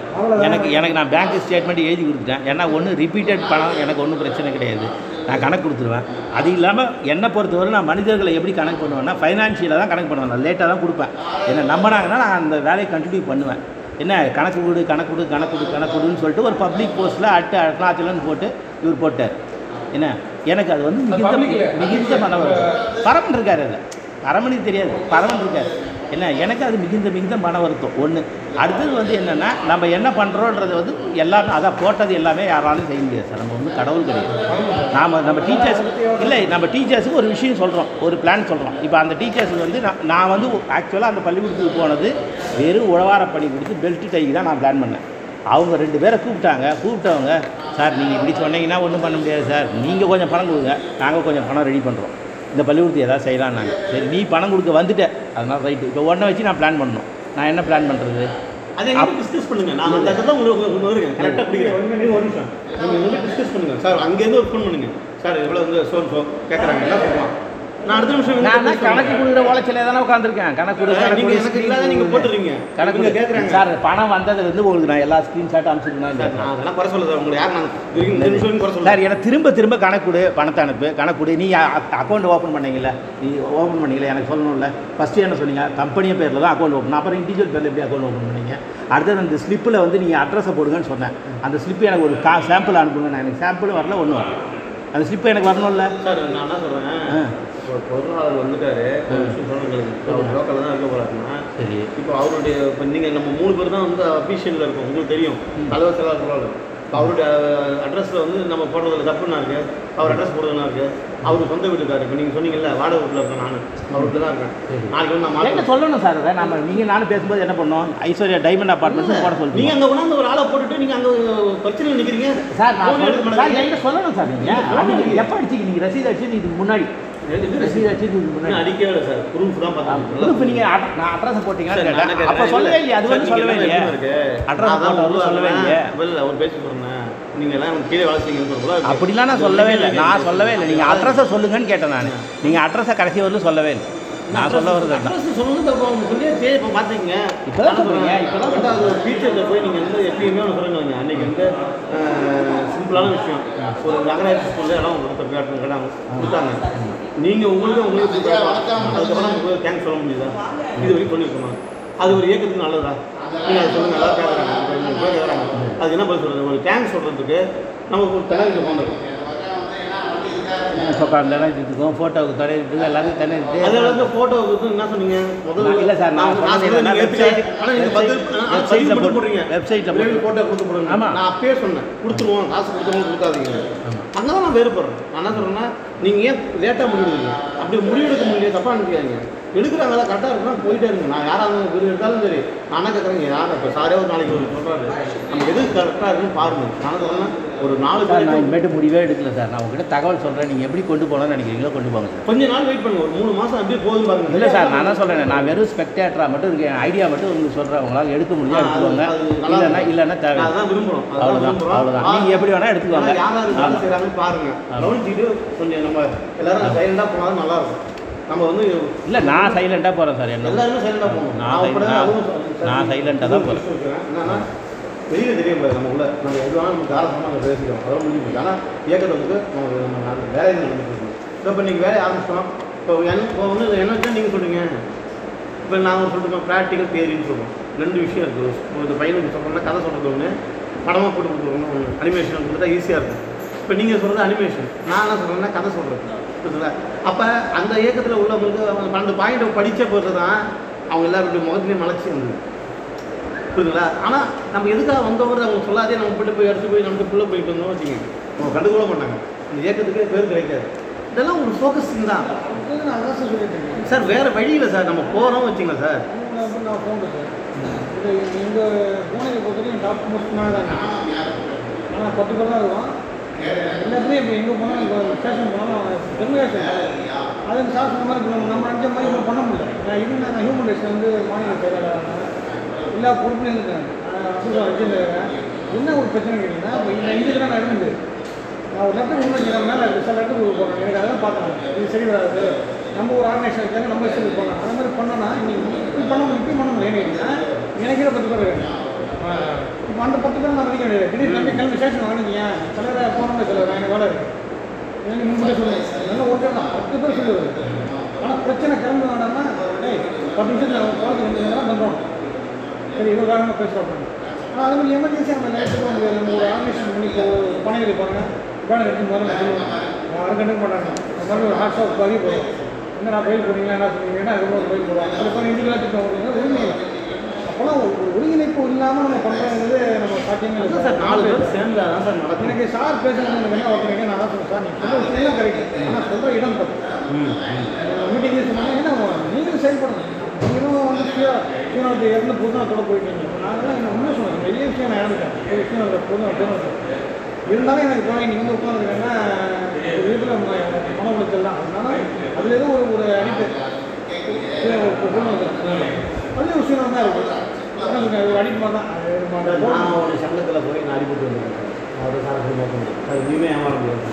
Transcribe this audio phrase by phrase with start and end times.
[0.47, 2.43] எனக்கு எனக்கு நான் பேங்க் ஸ்டேட்மெண்ட் எழுதி கொடுத்துட்டேன்.
[2.51, 4.87] ஏன்னா ஒன்றும் ரிப்பீட்டட் பணம் எனக்கு ஒன்றும் பிரச்சனை கிடையாது.
[5.27, 6.07] நான் கணக்கு கொடுத்துருவேன்.
[6.39, 10.33] அது இல்லாமல் என்னை பொறுத்தவரை நான் மனிதர்களை எப்படி கணக்கு பண்ணுவேன்னா ஃபைனான்ஷியலாக தான் கணக்கு பண்ணுவேன்.
[10.35, 11.13] நான் லேட்டாக தான் கொடுப்பேன்.
[11.51, 13.63] என்ன நம்பினாங்கன்னா நான் அந்த வேலையை கண்டினியூ பண்ணுவேன்.
[14.03, 18.27] என்ன கணக்கு கொடு கணக்கு கொடு கணக்கு கொடு கணக்கு கொடுன்னு சொல்லிட்டு ஒரு பப்ளிக் போஸ்ட்டில் அட்டு அருணாச்சலன்னு
[18.29, 18.47] போட்டு
[18.83, 19.35] இவர் போட்டார்.
[19.97, 20.07] என்ன
[20.53, 21.33] எனக்கு அது வந்து மிகுந்த.
[21.81, 23.83] மிகுந்த வருத்தம் பரமன் இருக்கார் அதில்.
[24.27, 24.93] பரமனுக்கு தெரியாது.
[25.13, 25.71] பரமன் இருக்கார்.
[26.15, 27.95] என்ன எனக்கு அது மிகுந்த மிகுந்த மன வருத்தம்.
[28.05, 28.21] ஒன்று
[28.63, 30.93] அடுத்தது வந்து என்னென்னா நம்ம என்ன பண்ணுறோன்றது வந்து
[31.25, 33.41] எல்லாமே அதான் போட்டது எல்லாமே யாராலும் செய்ய முடியாது சார்.
[33.43, 34.35] நம்ம வந்து கடவுள் கிடையாது.
[34.97, 35.83] நாம் நம்ம டீச்சர்ஸ்
[36.25, 40.33] இல்லை நம்ம டீச்சர்ஸுக்கு ஒரு விஷயம் சொல்கிறோம் ஒரு பிளான் சொல்கிறோம் இப்போ அந்த டீச்சர்ஸுக்கு வந்து நான் நான்
[40.35, 40.49] வந்து
[40.79, 42.11] ஆக்சுவலாக அந்த பள்ளிக்கூடத்துக்கு போனது
[42.61, 45.07] வெறும் உழவார பணி கொடுத்து பெல்ட் டைக்கு தான் நான் பிளான் பண்ணேன்.
[45.53, 47.33] அவங்க ரெண்டு பேரை கூப்பிட்டாங்க கூப்பிட்டவங்க
[47.77, 49.67] சார் நீங்கள் இப்படி சொன்னீங்கன்னா ஒன்றும் பண்ண முடியாது சார்.
[49.85, 52.13] நீங்கள் கொஞ்சம் பணம் கொடுங்க நாங்கள் கொஞ்சம் பணம் ரெடி பண்ணுறோம்
[52.53, 55.05] இந்த பள்ளிக்கூடத்துக்கு ஏதாவது செய்யலாம்னாங்க சரி நீ பணம் கொடுக்க வந்துட்ட.
[55.37, 57.07] அதனால் ரைட்டு இப்போ ஒன்றை வச்சு நான் பிளான் பண்ணணும்.
[57.37, 58.25] நான் என்ன பிளான் பண்ணுறது
[58.81, 59.73] அதை டிஸ்கஸ் பண்ணுங்க.
[59.79, 61.75] நான் அந்த இடத்துல உங்களுக்கு உங்களுக்கு வருங்க கரெக்டாக பிடிக்கிறேன்
[62.17, 63.77] ஒரு நிமிஷம் நீங்கள் வந்து டிஸ்கஸ் பண்ணுங்க.
[63.87, 64.91] சார் அங்கேருந்து ஒரு ஃபோன் பண்ணுங்க.
[65.25, 66.09] சார் இவ்வளோ வந்து சோன்
[66.51, 67.33] கேட்குறாங்க என்ன சொல்லலாம்
[67.87, 69.13] நான் அடுத்த நிமிஷம் நான் கணக்கு.
[69.21, 72.05] கொடுக்குற ஓலைச்சிலே தானே உட்காந்துருக்கேன் கணக்கு கொடு சார், கணக்கு நீங்க.
[72.13, 72.53] போட்டுறீங்க.
[72.79, 73.19] கணக்கு இவங்க கொடு.
[73.19, 73.51] கேக்குறாங்க.
[73.55, 77.21] சார் பணம் வந்தது வந்து உங்களுக்கு நான் எல்லா ஸ்க்ரீன்ஷாட் அனுப்பிச்சிருக்கேன் சார், நான் அதெல்லாம் குறை சொல்ல சார்
[77.23, 81.35] உங்களை யார் நான் சார் எனக்கு திரும்ப திரும்ப கணக்கு கொடு பணத்தை அனுப்பு கணக்கு கொடு.
[81.43, 81.49] நீ
[82.03, 82.93] அக்கௌண்ட் ஓப்பன் பண்ணீங்கல்ல?
[83.23, 84.71] நீ ஓப்பன் பண்ணீங்களா எனக்கு சொல்லணும்ல.
[84.99, 85.65] ஃபஸ்ட்டு என்ன சொன்னீங்க?
[85.81, 88.55] கம்பெனி பேரில் தான் அக்கௌண்ட் ஓப்பன் அப்புறம் இண்டிவிஜுவல் பேரில் எப்படி அக்கௌண்ட் ஓப்பன் பண்ணீங்க?
[88.95, 91.15] அடுத்தது அந்த ஸ்லிப்பில் வந்து நீங்கள் அட்ரஸை போடுங்கன்னு சொன்னேன்.
[91.47, 94.39] அந்த ஸ்லிப்பு எனக்கு ஒரு கா சாம்பிள் அனுப்புங்க நான் எனக்கு சாம்பிளும் வரல ஒன்றும் வரல.
[94.95, 95.85] அந்த ஸ்லிப்பு எனக்கு வரணும்ல.
[96.07, 97.31] சார் நான் என்ன சொல்றேன்?
[97.73, 98.87] ஒரு பொருளாளர் வந்துட்டாரு.
[100.31, 101.79] லோக்கலில் தான் இருக்க போறாருன்னா சரி.
[102.01, 104.89] இப்போ அவருடைய இப்போ நீங்கள் நம்ம மூணு பேர் தான் வந்து அஃபீஷியலில் இருக்கோம்.
[104.89, 105.39] உங்களுக்கு தெரியும்.
[105.73, 106.53] தலைவர் பொருளாளர்.
[106.85, 107.27] இப்போ அவருடைய
[107.85, 109.61] அட்ரஸில் வந்து நம்ம போடுறதுல தப்புன்னா இருக்கு?
[109.99, 110.87] அவர் அட்ரஸ் போடுறதுனா இருக்கு?
[111.29, 113.55] அவரு சொந்த வீட்டுக்காரு இப்போ நீங்கள் சொன்னீங்கல்ல வாடகை வீட்டில் இருக்கேன் நான்.
[113.89, 114.53] அவர் வீட்டில் தான் இருக்கேன்.
[114.93, 116.33] நாளைக்கு வந்து நான் என்ன சொல்லணும் சார் அதை?
[116.41, 120.31] நம்ம நீங்கள் நானும் பேசும்போது என்ன பண்ணோம் ஐஸ்வர்யா டைமண்ட் அப்பார்ட்மெண்ட்ஸ் போட சொல்லுங்க நீங்கள் அங்கே கொண்டாந்து ஒரு
[120.33, 121.13] ஆளை போட்டுட்டு நீங்கள் அங்கே
[121.65, 122.29] பிரச்சனையில் நிற்கிறீங்க
[122.61, 123.57] சார் நான் சொல்ல- சார்.
[123.57, 125.65] என்கிட்ட சொல்லணும் சார் நீங்கள் எப்போ அடிச்சிங்க?
[125.71, 126.87] நீங்கள் ரசீது அடிச்சு இதுக்கு முன்னாடி
[127.33, 129.23] அடிக்கவே சார்.
[129.33, 129.77] ப்ரூஃப் தான்
[130.33, 130.69] இப்போ நீங்கள்
[130.99, 132.27] நான் அட்ரஸ் போட்டீங்கன்னு.
[132.33, 132.97] அப்போ சொல்லவே இல்லையே?
[132.99, 133.81] அது வந்து சொல்லவே இல்லையே?
[134.53, 135.51] அட்ரஸ் தான் உள்ள சொல்லவே.
[135.57, 135.81] இல்லையே?
[136.07, 137.09] இல்ல, அவர் பேசி போறேன்
[137.41, 138.05] நீங்க எல்லாம் கீழே
[138.53, 139.89] சொல்றதா அப்படிலாம் நான் சொல்லவே இல்லை.
[140.03, 140.69] நான் சொல்லவே இல்லை.
[140.73, 142.13] நீங்கள் அட்ரஸை சொல்லுங்கன்னு கேட்டேன் நான்.
[142.45, 143.89] நீங்கள் அட்ரஸை கடைசி வரலும் சொல்லவே இல்லை.
[144.35, 144.73] நான் சொல்ல.
[144.99, 145.89] அட்ரஸ் சொல்லுங்க இப்போ
[146.43, 147.15] சரி இப்போ சொல்றீங்க,
[147.49, 151.47] இப்பதான் ரெண்டாவது ஒரு டீச்சர்கிட்ட போய் நீங்கள் வந்து எப்பயுமே ஒன்று சொல்லுங்க அன்றைக்கி வந்து
[152.75, 153.43] சிம்பிளான விஷயம்.
[153.87, 156.51] ஒரு நகராட்சி ஸ்கூலில் கொடுத்த கேட்டு கேட்டாங்க கொடுத்தாங்க.
[157.25, 158.19] நீங்கள் உங்களுக்கு உங்களுக்கு.
[158.97, 160.29] அதுக்கப்புறம் உங்களுக்கு தேங்க்ஸ் சொல்ல முடியுதா?
[160.79, 161.57] இது வரைக்கும் பண்ணியிருக்கணும்
[162.03, 162.93] அது ஒரு இயக்கத்துக்கு நல்லதா?
[163.47, 164.53] நீங்கள் அதை சொல்லுங்கள் நல்லா கேட்குறாங்க
[165.05, 165.45] கேட்குறாங்க
[165.79, 167.39] அதுக்கு என்ன பதில் சொல்கிறது ஒரு தேங்க்ஸ் சொல்கிறதுக்கு
[167.93, 168.93] நமக்கு ஒரு தலைவர் போனோம்
[170.77, 175.19] உட்காந்து இதுக்கும் ஃபோட்டோவுக்கு தடையிட்டு எல்லாத்தையும் தடையிட்டு அதில் வந்து ஃபோட்டோ கொடுத்து என்ன சொன்னீங்க?
[175.81, 178.87] இல்ல சார், நான் நான் சொன்னது சொன்னது நீங்க website- website- ஆனா நீங்க பதில் ஆனா website பதில்
[178.87, 179.41] ல மட்டும் போட்டு- போடுறீங்க.
[179.57, 180.41] website ல விரைவில் போட்டு.
[180.41, 180.97] photo கொடுத்து போடுங்க.
[180.97, 181.87] நான் அப்பயே சொன்னேன்.
[182.03, 183.53] கொடுத்துருவோம் காசு கொடுத்துருவோம் கொடுக்காதீங்க.
[184.19, 184.99] அங்கதான் நான் வேறுபடுறேன்.
[185.13, 185.65] நான் என்ன சொல்றேன்னா
[186.03, 187.31] நீங்க ஏன் லேட்டாக முடிவெடுங்க
[187.61, 189.19] அப்படி முடிவெடுக்க முடியாது தப்பா நினைக்காதீங்க.
[189.59, 190.05] எடுக்கிறாங்களா?
[190.11, 191.07] கரெக்டாக இருக்குன்னா போயிட்டே இருங்க.
[191.13, 192.39] நான் யாராக இருந்தாலும் எடுத்தாலும் சரி.
[192.73, 193.51] நான் கேட்குறேங்க யார்?
[193.57, 194.85] இப்போ சாரே ஒரு நாளைக்கு ஒரு சொல்கிறாரு
[195.31, 196.67] நம்ம எது கரெக்டாக இருக்குன்னு பாருங்க.
[196.85, 197.33] நான் சொல்றேன்
[197.65, 199.51] ஒரு நாலு சார் நான் இனிமேட்டு முடிவே எடுக்கல சார்.
[199.53, 202.25] நான் உங்ககிட்ட தகவல் சொல்கிறேன் நீங்கள் எப்படி கொண்டு போகணும்னு நினைக்கிறீங்களோ கொண்டு போங்க சார்.
[202.31, 203.05] கொஞ்ச நாள் வெயிட் பண்ணுங்க.
[203.05, 204.33] ஒரு மூணு மாசம் அப்படியே போதும் பாருங்க.
[204.39, 206.79] இல்லை சார் நான் என்ன சொல்கிறேன் நான் வெறும் ஸ்பெக்டேட்டராக மட்டும் இருக்கேன்.
[206.89, 209.07] ஐடியா மட்டும் உங்களுக்கு சொல்கிறேன் உங்களால் எடுக்க முடியும் எடுத்துக்கோங்க.
[209.53, 209.83] இல்லைன்னா.
[209.93, 211.07] இல்லைன்னா தேவை அதான் விரும்புறோம்.
[211.13, 211.79] அதான் அவ்வளோதான்.
[211.79, 213.07] அவ்வளோதான் நீங்கள் எப்படி வேணால் எடுத்துக்கோங்க.
[213.07, 213.81] ஆனா யார் யார் வேலை ஆமாம்.
[213.85, 214.51] செய்கிறாங்கன்னு பாருங்க.
[214.73, 214.83] ஆமா.
[214.85, 215.27] கவனிச்சுட்டு
[215.61, 216.07] கொஞ்சம் நம்ம
[216.43, 217.89] எல்லாரும் சைலண்டாக போனாலும் நல்லா இருக்கும்.
[218.33, 218.65] நம்ம வந்து
[219.09, 221.39] இல்லை நான் சைலண்ட்டாக போகிறேன் சார் என்ன எல்லாருமே சைலண்டாக போகணும்.
[221.43, 221.63] நான்
[222.69, 223.47] நான் ஆ தான்.
[223.49, 224.03] சொல்றேன்.
[224.11, 224.37] என்னன்னா
[225.11, 227.81] வெளியில் தெரிய முடியாது நம்ம உள்ள நம்ம எது வேணாலும் நம்ம தாராளமாக நம்ம பேசிக்கிறோம்.
[227.83, 231.11] அதெல்லாம் முடிஞ்சு ஆனால் இயக்கத்தை வந்து நம்ம நம்ம வேலையை இருக்கோம்
[231.43, 232.49] இப்போ நீங்கள் வேலையை ஆரம்பிச்சிட்டோம்.
[232.81, 234.61] இப்போ என்ன இப்போ வந்து என்ன வச்சா நீங்கள் சொல்கிறீங்க
[235.65, 240.11] இப்போ நாங்கள் சொல்லிட்டு ப்ராக்டிக்கல் தியரின்னு சொல்கிறோம் ரெண்டு விஷயம் இருக்குது இப்போ இந்த பையனுக்கு சொல்கிறோம்னா கதை சொல்கிறது
[240.13, 240.29] ஒன்று
[240.87, 243.23] படமாக போட்டு கொடுக்குறோம்னு ஒன்று அனிமேஷன் கொடுத்தா ஈஸியாக இருக்கும்.
[243.63, 246.03] இப்போ நீங்கள் சொல்கிறது அனிமேஷன் நான் என்ன சொல்கிறேன்னா கதை சொல்கிறது
[246.43, 246.71] புரியுதுங்களா
[247.09, 247.25] அப்போ
[247.59, 250.39] அந்த இயக்கத்தில் உள்ளவங்களுக்கு அவங்க பன்னெண்டு பாயிண்ட் படித்த பிறகு தான்
[250.91, 252.35] அவங்க எல்லாருடைய முகத்துலேயும் மலைச்சி வந்தது
[253.55, 257.53] புரியுதுங்களா ஆனால் நம்ம எதுக்காக வந்தவங்க அவங்க சொல்லாதே நம்ம போட்டு போய் எடுத்து போய் நமக்கு புள்ள போயிட்டு
[257.53, 258.09] வந்தோம் வச்சுக்கோங்க.
[258.37, 259.17] அவங்க கண்டுக்கூட மாட்டாங்க.
[259.51, 260.67] இந்த இயக்கத்துக்கு பேர் கிடைக்காது.
[261.13, 262.25] இதெல்லாம் ஒரு ஃபோக்கஸிங் தான்.
[262.95, 263.33] அதான் சார்
[263.91, 264.89] சார் வேறு வழி இல்லை சார்.
[264.91, 266.01] நம்ம போகிறோம் வச்சுங்களா சார்.
[266.37, 268.77] நான் சார் எங்கள்
[269.11, 270.39] பூனையை பொறுத்தவரைக்கும் டாப் மோஸ்ட்
[271.95, 272.91] ஆனால் பத்து பேர் தான் இருக்கும்.
[273.45, 275.87] எல்லாத்துலேயும் இப்போ எங்கே போனால் இப்போ ஸ்டேஷன் போனாலும்
[276.19, 276.59] பெருமையாக
[277.49, 279.67] அது சாப்பிட்ற மாதிரி இப்போ நம்ம நினச்ச மாதிரி இப்போ பண்ண முடியல.
[279.87, 282.09] நான் இது நான் ஹியூமன் ரைட்ஸ் வந்து மாநில செயலாளர்
[282.97, 283.87] எல்லா பொறுப்புலையும் இருக்கேன்
[284.31, 285.31] அசுரம் வச்சுருக்கேன்
[285.77, 287.91] என்ன ஒரு பிரச்சனை கேட்டிங்கன்னா இப்போ இந்த இதுக்கு நான் நடந்து
[288.73, 292.45] நான் ஒரு லெட்டர் முன்னாடி மேலே சில லெட்டர் போகிறேன் எனக்கு அதெல்லாம் பார்த்தேன் இது சரி வராது.
[292.97, 296.57] நம்ம ஒரு ஆர்கனைசேஷன் இருக்காங்க நம்ம சரி போகலாம் அந்த மாதிரி பண்ணோன்னா இன்னைக்கு இப்படி பண்ண முடியும் இப்படி
[296.61, 297.29] பண்ண முடியும் ஏன்னா
[297.83, 298.79] எனக்கே பத்து பேர் வேணும்
[300.05, 302.43] அந்த பத்து பேர் நான் வரைக்கும் கிடையாது திடீர்னு கிளம்பி கிளம்பி ஸ்டேஷன் வாங்கினீங்க
[302.77, 304.29] சிலரை போனோம்னு சிலர் எனக்கு வேலை இருக்கு
[305.07, 306.69] எனக்கு முன்னாடி சொல்லுவேன் நல்லா ஓட்டு தான்.
[306.75, 307.51] பத்து பேர் சொல்லுவார்
[308.21, 309.43] ஆனால் பிரச்சனை கிளம்பி வேண்டாம்னா
[309.87, 310.01] ஏய்
[310.37, 311.97] பத்து நிமிஷத்தில் குழந்தை வந்து பண்ணுறோம்
[312.95, 313.91] சரி இவ்வளோ காரணமாக பேசுகிறோம்
[314.53, 317.25] ஆனால் அது மாதிரி எமர்ஜென்சி நம்ம நேரத்துக்கு வந்து நம்ம ஒரு ஆர்கனைசேஷன் பண்ணி இப்போ
[317.65, 318.23] பணிகள் வேலை
[318.69, 319.71] பேனர் முதல்ல சொல்லுவோம்
[320.15, 322.49] யாரும் கண்டுக்க மாட்டாங்க அந்த மாதிரி ஒரு ஹாட் ஷாப் பதிவு போகிறோம்
[322.99, 326.77] என்ன நான் பயில் போடுறீங்களா என்ன சொன்னீங்கன்னா அதுக்கப்புறம் பயில் போடுவாங்க சில பேர் இண்டிவிஜுவலாக திட்டம் உரிமை இல்லை.
[327.61, 327.73] ஒரு
[328.17, 330.79] ஒருங்கிணைப்பு இல்லாமல் நம்ம பண்ணுறது நம்ம சாத்தியமே இல்லை.
[330.87, 332.47] சார் நாலு பேர் சேர்ந்து அதான் சார் நடக்கும்.
[332.47, 336.33] எனக்கு சார் பேசுறது எனக்கு என்ன ஒருத்தருங்க நான் தான் சார் நீங்கள் சொல்கிற விஷயம் கரெக்ட் ஆனால் சொல்கிற
[336.39, 336.75] இடம் தப்பு.
[338.13, 338.91] மீட்டிங் சொன்னாங்க என்ன
[339.35, 340.09] நீங்களும் செயல்படணும்.
[340.45, 341.05] நீங்களும் வந்து
[341.73, 343.25] சீனாவுக்கு இறந்து புதுநாத்தோட போயிட்டீங்க.
[343.45, 346.81] நாங்களாம் என்ன உண்மை சொல்லுங்கள் பெரிய விஷயம் நான் இறந்துட்டேன் ஒரு விஷயம் இல்லை புதுநாள் புதுநாள்
[347.53, 349.13] இருந்தாலும் எனக்கு போய் நீங்கள் வந்து உட்காந்துருக்கேன்னா
[350.07, 350.35] வீட்டில்
[350.99, 351.59] மன உளைச்சல் தான்.
[351.61, 351.89] அதனால
[352.39, 353.45] அதில் ஏதோ ஒரு ஒரு அடிப்பு
[354.57, 357.09] அதுலேயும் ஒரு சீனம் தான்.
[358.23, 359.11] ஒரு அடிப்பு மாதிரி தான் அது
[359.65, 361.69] நான் ஒரு சங்கத்தில் போய் நான் அடிபட்டு வந்திருக்கேன்
[361.99, 364.07] அவர் சார் சொல்லி நோக்கம் சார் இனிமே ஏமாற முடியாது.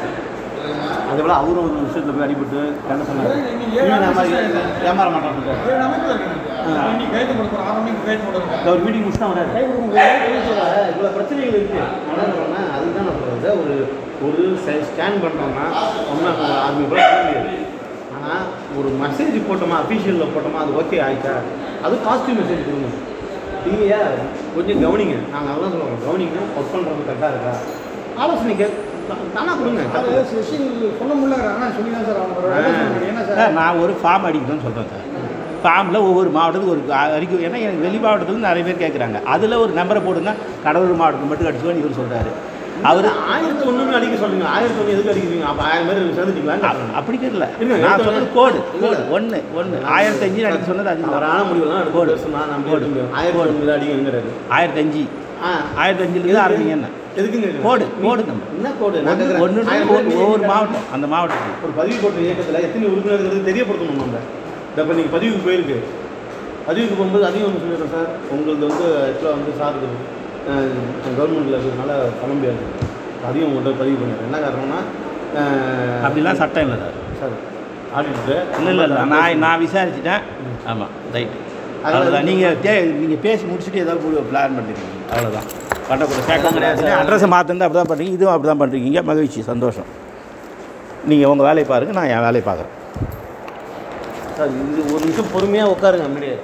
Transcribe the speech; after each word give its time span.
அதே 1.10 1.22
போல் 1.22 1.36
அவரும் 1.36 1.66
ஒரு 1.68 1.86
விஷயத்தில் 1.86 2.16
போய் 2.16 2.26
அடிபட்டு 2.26 2.60
என்ன 2.90 3.04
சொன்னார் 3.04 3.30
ஏமாற 4.90 5.08
கொடுக்குறோம் 5.16 5.62
அவர் 8.66 8.84
மீட்டிங் 8.84 9.04
முடிச்சு 9.04 9.22
தான் 9.22 9.32
கொடுக்குறோம் 9.32 9.56
இவ்வளோ 10.92 11.12
பிரச்சனைகள் 11.16 11.56
இருக்குது 11.56 11.86
சொல்றேன்னா 12.30 12.62
அதுதான் 12.76 13.08
நான் 13.08 13.20
சொல்கிறது 13.20 13.50
ஒரு 13.60 13.76
ஒரு 14.28 14.44
ஸ்கேன் 14.90 15.22
பண்ணுறோம்னா 15.24 15.66
ஒன்றும் 16.10 16.30
அது 16.66 16.84
கூட 16.84 17.02
முடியாது. 17.18 17.56
ஆனால் 18.16 18.44
ஒரு 18.78 18.90
மெசேஜ் 19.02 19.38
போட்டோமா 19.48 19.76
அஃபீஷியலில் 19.84 20.34
போட்டோமா 20.34 20.62
அது 20.64 20.78
ஓகே 20.82 20.98
ஆயிடுச்சா? 21.06 21.36
அது 21.86 21.96
பாசிட்டிவ் 22.06 22.38
மெசேஜ் 22.40 22.66
கொடுங்க. 22.68 22.90
இல்லையா? 23.72 24.00
கொஞ்சம் 24.56 24.82
கவனிங்க. 24.86 25.16
நாங்கள் 25.34 25.52
அதெல்லாம் 25.54 25.74
சொல்லுவோம் 25.74 26.04
கவனிங்க. 26.08 26.40
ஒர்க் 26.58 26.74
பண்ணுறது 26.74 27.08
கரெக்டாக 27.10 27.34
இருக்கா? 27.34 27.54
ஆலோசனை 28.24 28.54
கே 28.62 28.68
தானா 29.36 29.52
கொடுங்க. 29.60 29.84
சொல்ல 31.00 31.14
முடியல 31.20 31.38
ஆனால் 31.54 31.74
சொல்லி 31.78 31.92
தான் 31.96 32.06
சார் 32.08 32.20
அவங்க 32.24 33.08
என்ன 33.12 33.22
சார்? 33.28 33.38
சார் 33.40 33.56
நான் 33.60 33.80
ஒரு 33.84 33.94
ஃபார்ம் 34.02 34.28
அடிக்கணும்னு 34.30 34.66
சொல்கிறேன் 34.68 34.92
சார். 34.94 35.06
ஃபார்மில் 35.64 36.06
ஒவ்வொரு 36.10 36.30
மாவட்டத்துக்கு 36.36 36.76
ஒரு 36.76 36.84
அறிக்கை. 37.16 37.40
ஏன்னா 37.48 37.60
எனக்கு 37.66 37.86
வெளி 37.86 38.00
மாவட்டத்தில் 38.06 38.48
நிறைய 38.50 38.64
பேர் 38.68 38.84
கேட்குறாங்க 38.84 39.18
அதில் 39.34 39.62
ஒரு 39.64 39.72
நம்பரை 39.80 40.02
போடுங்க. 40.08 40.34
கடலூர் 40.66 41.00
மாவட்டத்துக்கு 41.02 41.32
மட்டும் 41.32 41.50
அடிச்சுக்கோன்னு 41.50 41.84
இவர் 41.84 42.00
சொல்கிறாரு 42.02 42.32
அவர் 42.90 43.08
ஆயிரத்தி 43.34 43.64
ஒன்றுன்னு 43.70 43.96
அடிக்க 43.98 44.16
சொல்லுங்க 44.22 44.46
ஆயிரத்தி 44.56 44.80
ஒன்று 44.82 44.94
எதுக்கு 44.96 45.12
அடிக்கிறீங்க? 45.14 45.46
அப்போ 45.52 45.64
ஆயிரம் 45.70 45.88
பேர் 45.90 46.00
சேர்ந்துட்டீங்களா? 46.18 46.56
அப்படி 47.00 47.18
கேட்கல 47.24 47.48
நான் 47.84 48.04
சொன்னது 48.08 48.28
கோடு 48.38 48.60
இல்ல, 48.76 48.84
கோடு. 48.86 49.02
ஒன்று 49.16 49.40
ஒன்று 49.60 49.80
ஆயிரத்தி 49.96 50.26
அஞ்சு 50.28 50.46
அடிக்க 50.50 50.70
சொன்னது 50.72 50.92
அது 50.94 51.04
தவறான 51.08 51.42
முடிவுலாம் 51.50 51.92
கோடு. 51.98 52.14
நம்ம 52.54 52.64
கோடு. 52.70 52.88
ஆயிரத்தி 53.20 53.42
ஒன்று 53.44 53.74
அடிங்கிறது 53.78 54.32
ஆயிரத்தி 54.58 54.82
அஞ்சு 54.84 55.04
ஆயிரத்தி 55.82 56.04
அஞ்சுலேருந்து 56.06 56.44
ஆரம்பிங்க 56.46 56.74
என்ன? 56.78 56.88
எதுக்குங்க 57.20 57.50
கோடு 57.68 57.86
கோடு 58.06 58.22
நம்ம. 58.30 58.42
என்ன 58.58 58.72
கோடு? 58.82 58.98
நான் 59.08 59.24
ஒன்று. 59.46 59.64
ஒன்று 59.96 60.18
ஒவ்வொரு 60.24 60.44
மாவட்டம் 60.52 60.88
அந்த 60.98 61.06
மாவட்டத்துக்கு 61.14 61.66
ஒரு 61.68 61.74
பதிவு 61.80 61.98
போட்ட 62.04 62.20
இயக்கத்தில் 62.28 62.66
எத்தனை 62.68 62.86
உறுப்பினர்கள் 62.94 63.48
தெரியப்படுத்தணும் 63.50 64.02
நம்ம? 64.04 64.22
இப்போ 64.80 64.94
நீங்கள் 65.00 65.16
பதிவுக்கு 65.18 65.46
போயிருக்கு. 65.48 65.78
பதிவுக்கு 66.68 66.96
போகும்போது 66.98 67.26
அதையும் 67.30 67.48
ஒன்று 67.50 67.62
சொல்லிடுறேன் 67.64 67.94
சார். 67.96 68.10
உங்களுக்கு 68.36 68.66
வந்து 68.70 68.88
ஆக்சுவலாக 69.06 69.36
வந்து 69.38 69.54
சார் 69.62 69.78
கவர்மெண்ட்டில் 71.18 71.56
இருக்கிறதுனால 71.56 71.94
பண்ண 72.22 72.32
முடியாது. 72.38 72.64
அதையும் 73.28 73.48
உங்கள்கிட்ட 73.50 73.80
பதிவு 73.82 73.98
பண்ணிடுறேன். 74.02 74.28
என்ன 74.30 74.40
காரணம்னா 74.46 74.80
அப்படிலாம் 76.06 76.40
சட்டம் 76.42 76.66
இல்லை 76.66 76.78
சார். 76.84 76.98
சார். 77.22 77.36
ஆடிட்டு 77.98 78.36
இல்லை 78.60 78.72
இல்லை 78.74 78.86
இல்லை. 78.88 79.00
நான் 79.14 79.42
நான் 79.46 79.62
விசாரிச்சிட்டேன். 79.66 80.24
ஆமாம் 80.72 80.94
ரைட் 81.16 81.36
அவ்வளோதான் 81.90 82.28
நீங்கள் 82.30 82.58
தே 82.64 82.74
நீங்கள் 83.02 83.22
பேசி 83.26 83.44
முடிச்சுட்டு 83.50 83.82
ஏதாவது 83.84 84.24
பிளான் 84.32 84.56
பண்ணிருக்கீங்க 84.58 84.98
அவ்வளோதான் 85.14 85.48
பண்ணக்கூடிய 85.90 86.24
சேக்கம் 86.30 86.58
கிடையாது 86.58 86.84
அட்ரஸை 87.02 87.28
மாற்றிருந்தா 87.34 87.68
அப்படி 87.68 87.80
தான் 87.82 87.92
பண்ணுறீங்க 87.92 88.16
இதுவும் 88.18 88.34
அப்படி 88.34 88.50
தான் 88.52 88.62
பண்ணுறீங்க 88.62 89.02
மகிழ்ச்சி 89.10 89.42
சந்தோஷம். 89.52 89.90
நீங்கள் 91.10 91.32
உங்கள் 91.34 91.48
வேலையை 91.50 91.66
பாருங்கள் 91.72 91.98
நான் 92.00 92.12
என் 92.16 92.26
வேலையை 92.28 92.44
பார்க்குறேன். 92.50 92.76
சார் 94.38 94.52
இது 94.64 94.82
ஒரு 94.96 95.02
நிமிஷம் 95.06 95.32
பொறுமையாக 95.36 95.74
உட்காருங்க 95.76 96.08
முன்னாடியே. 96.10 96.38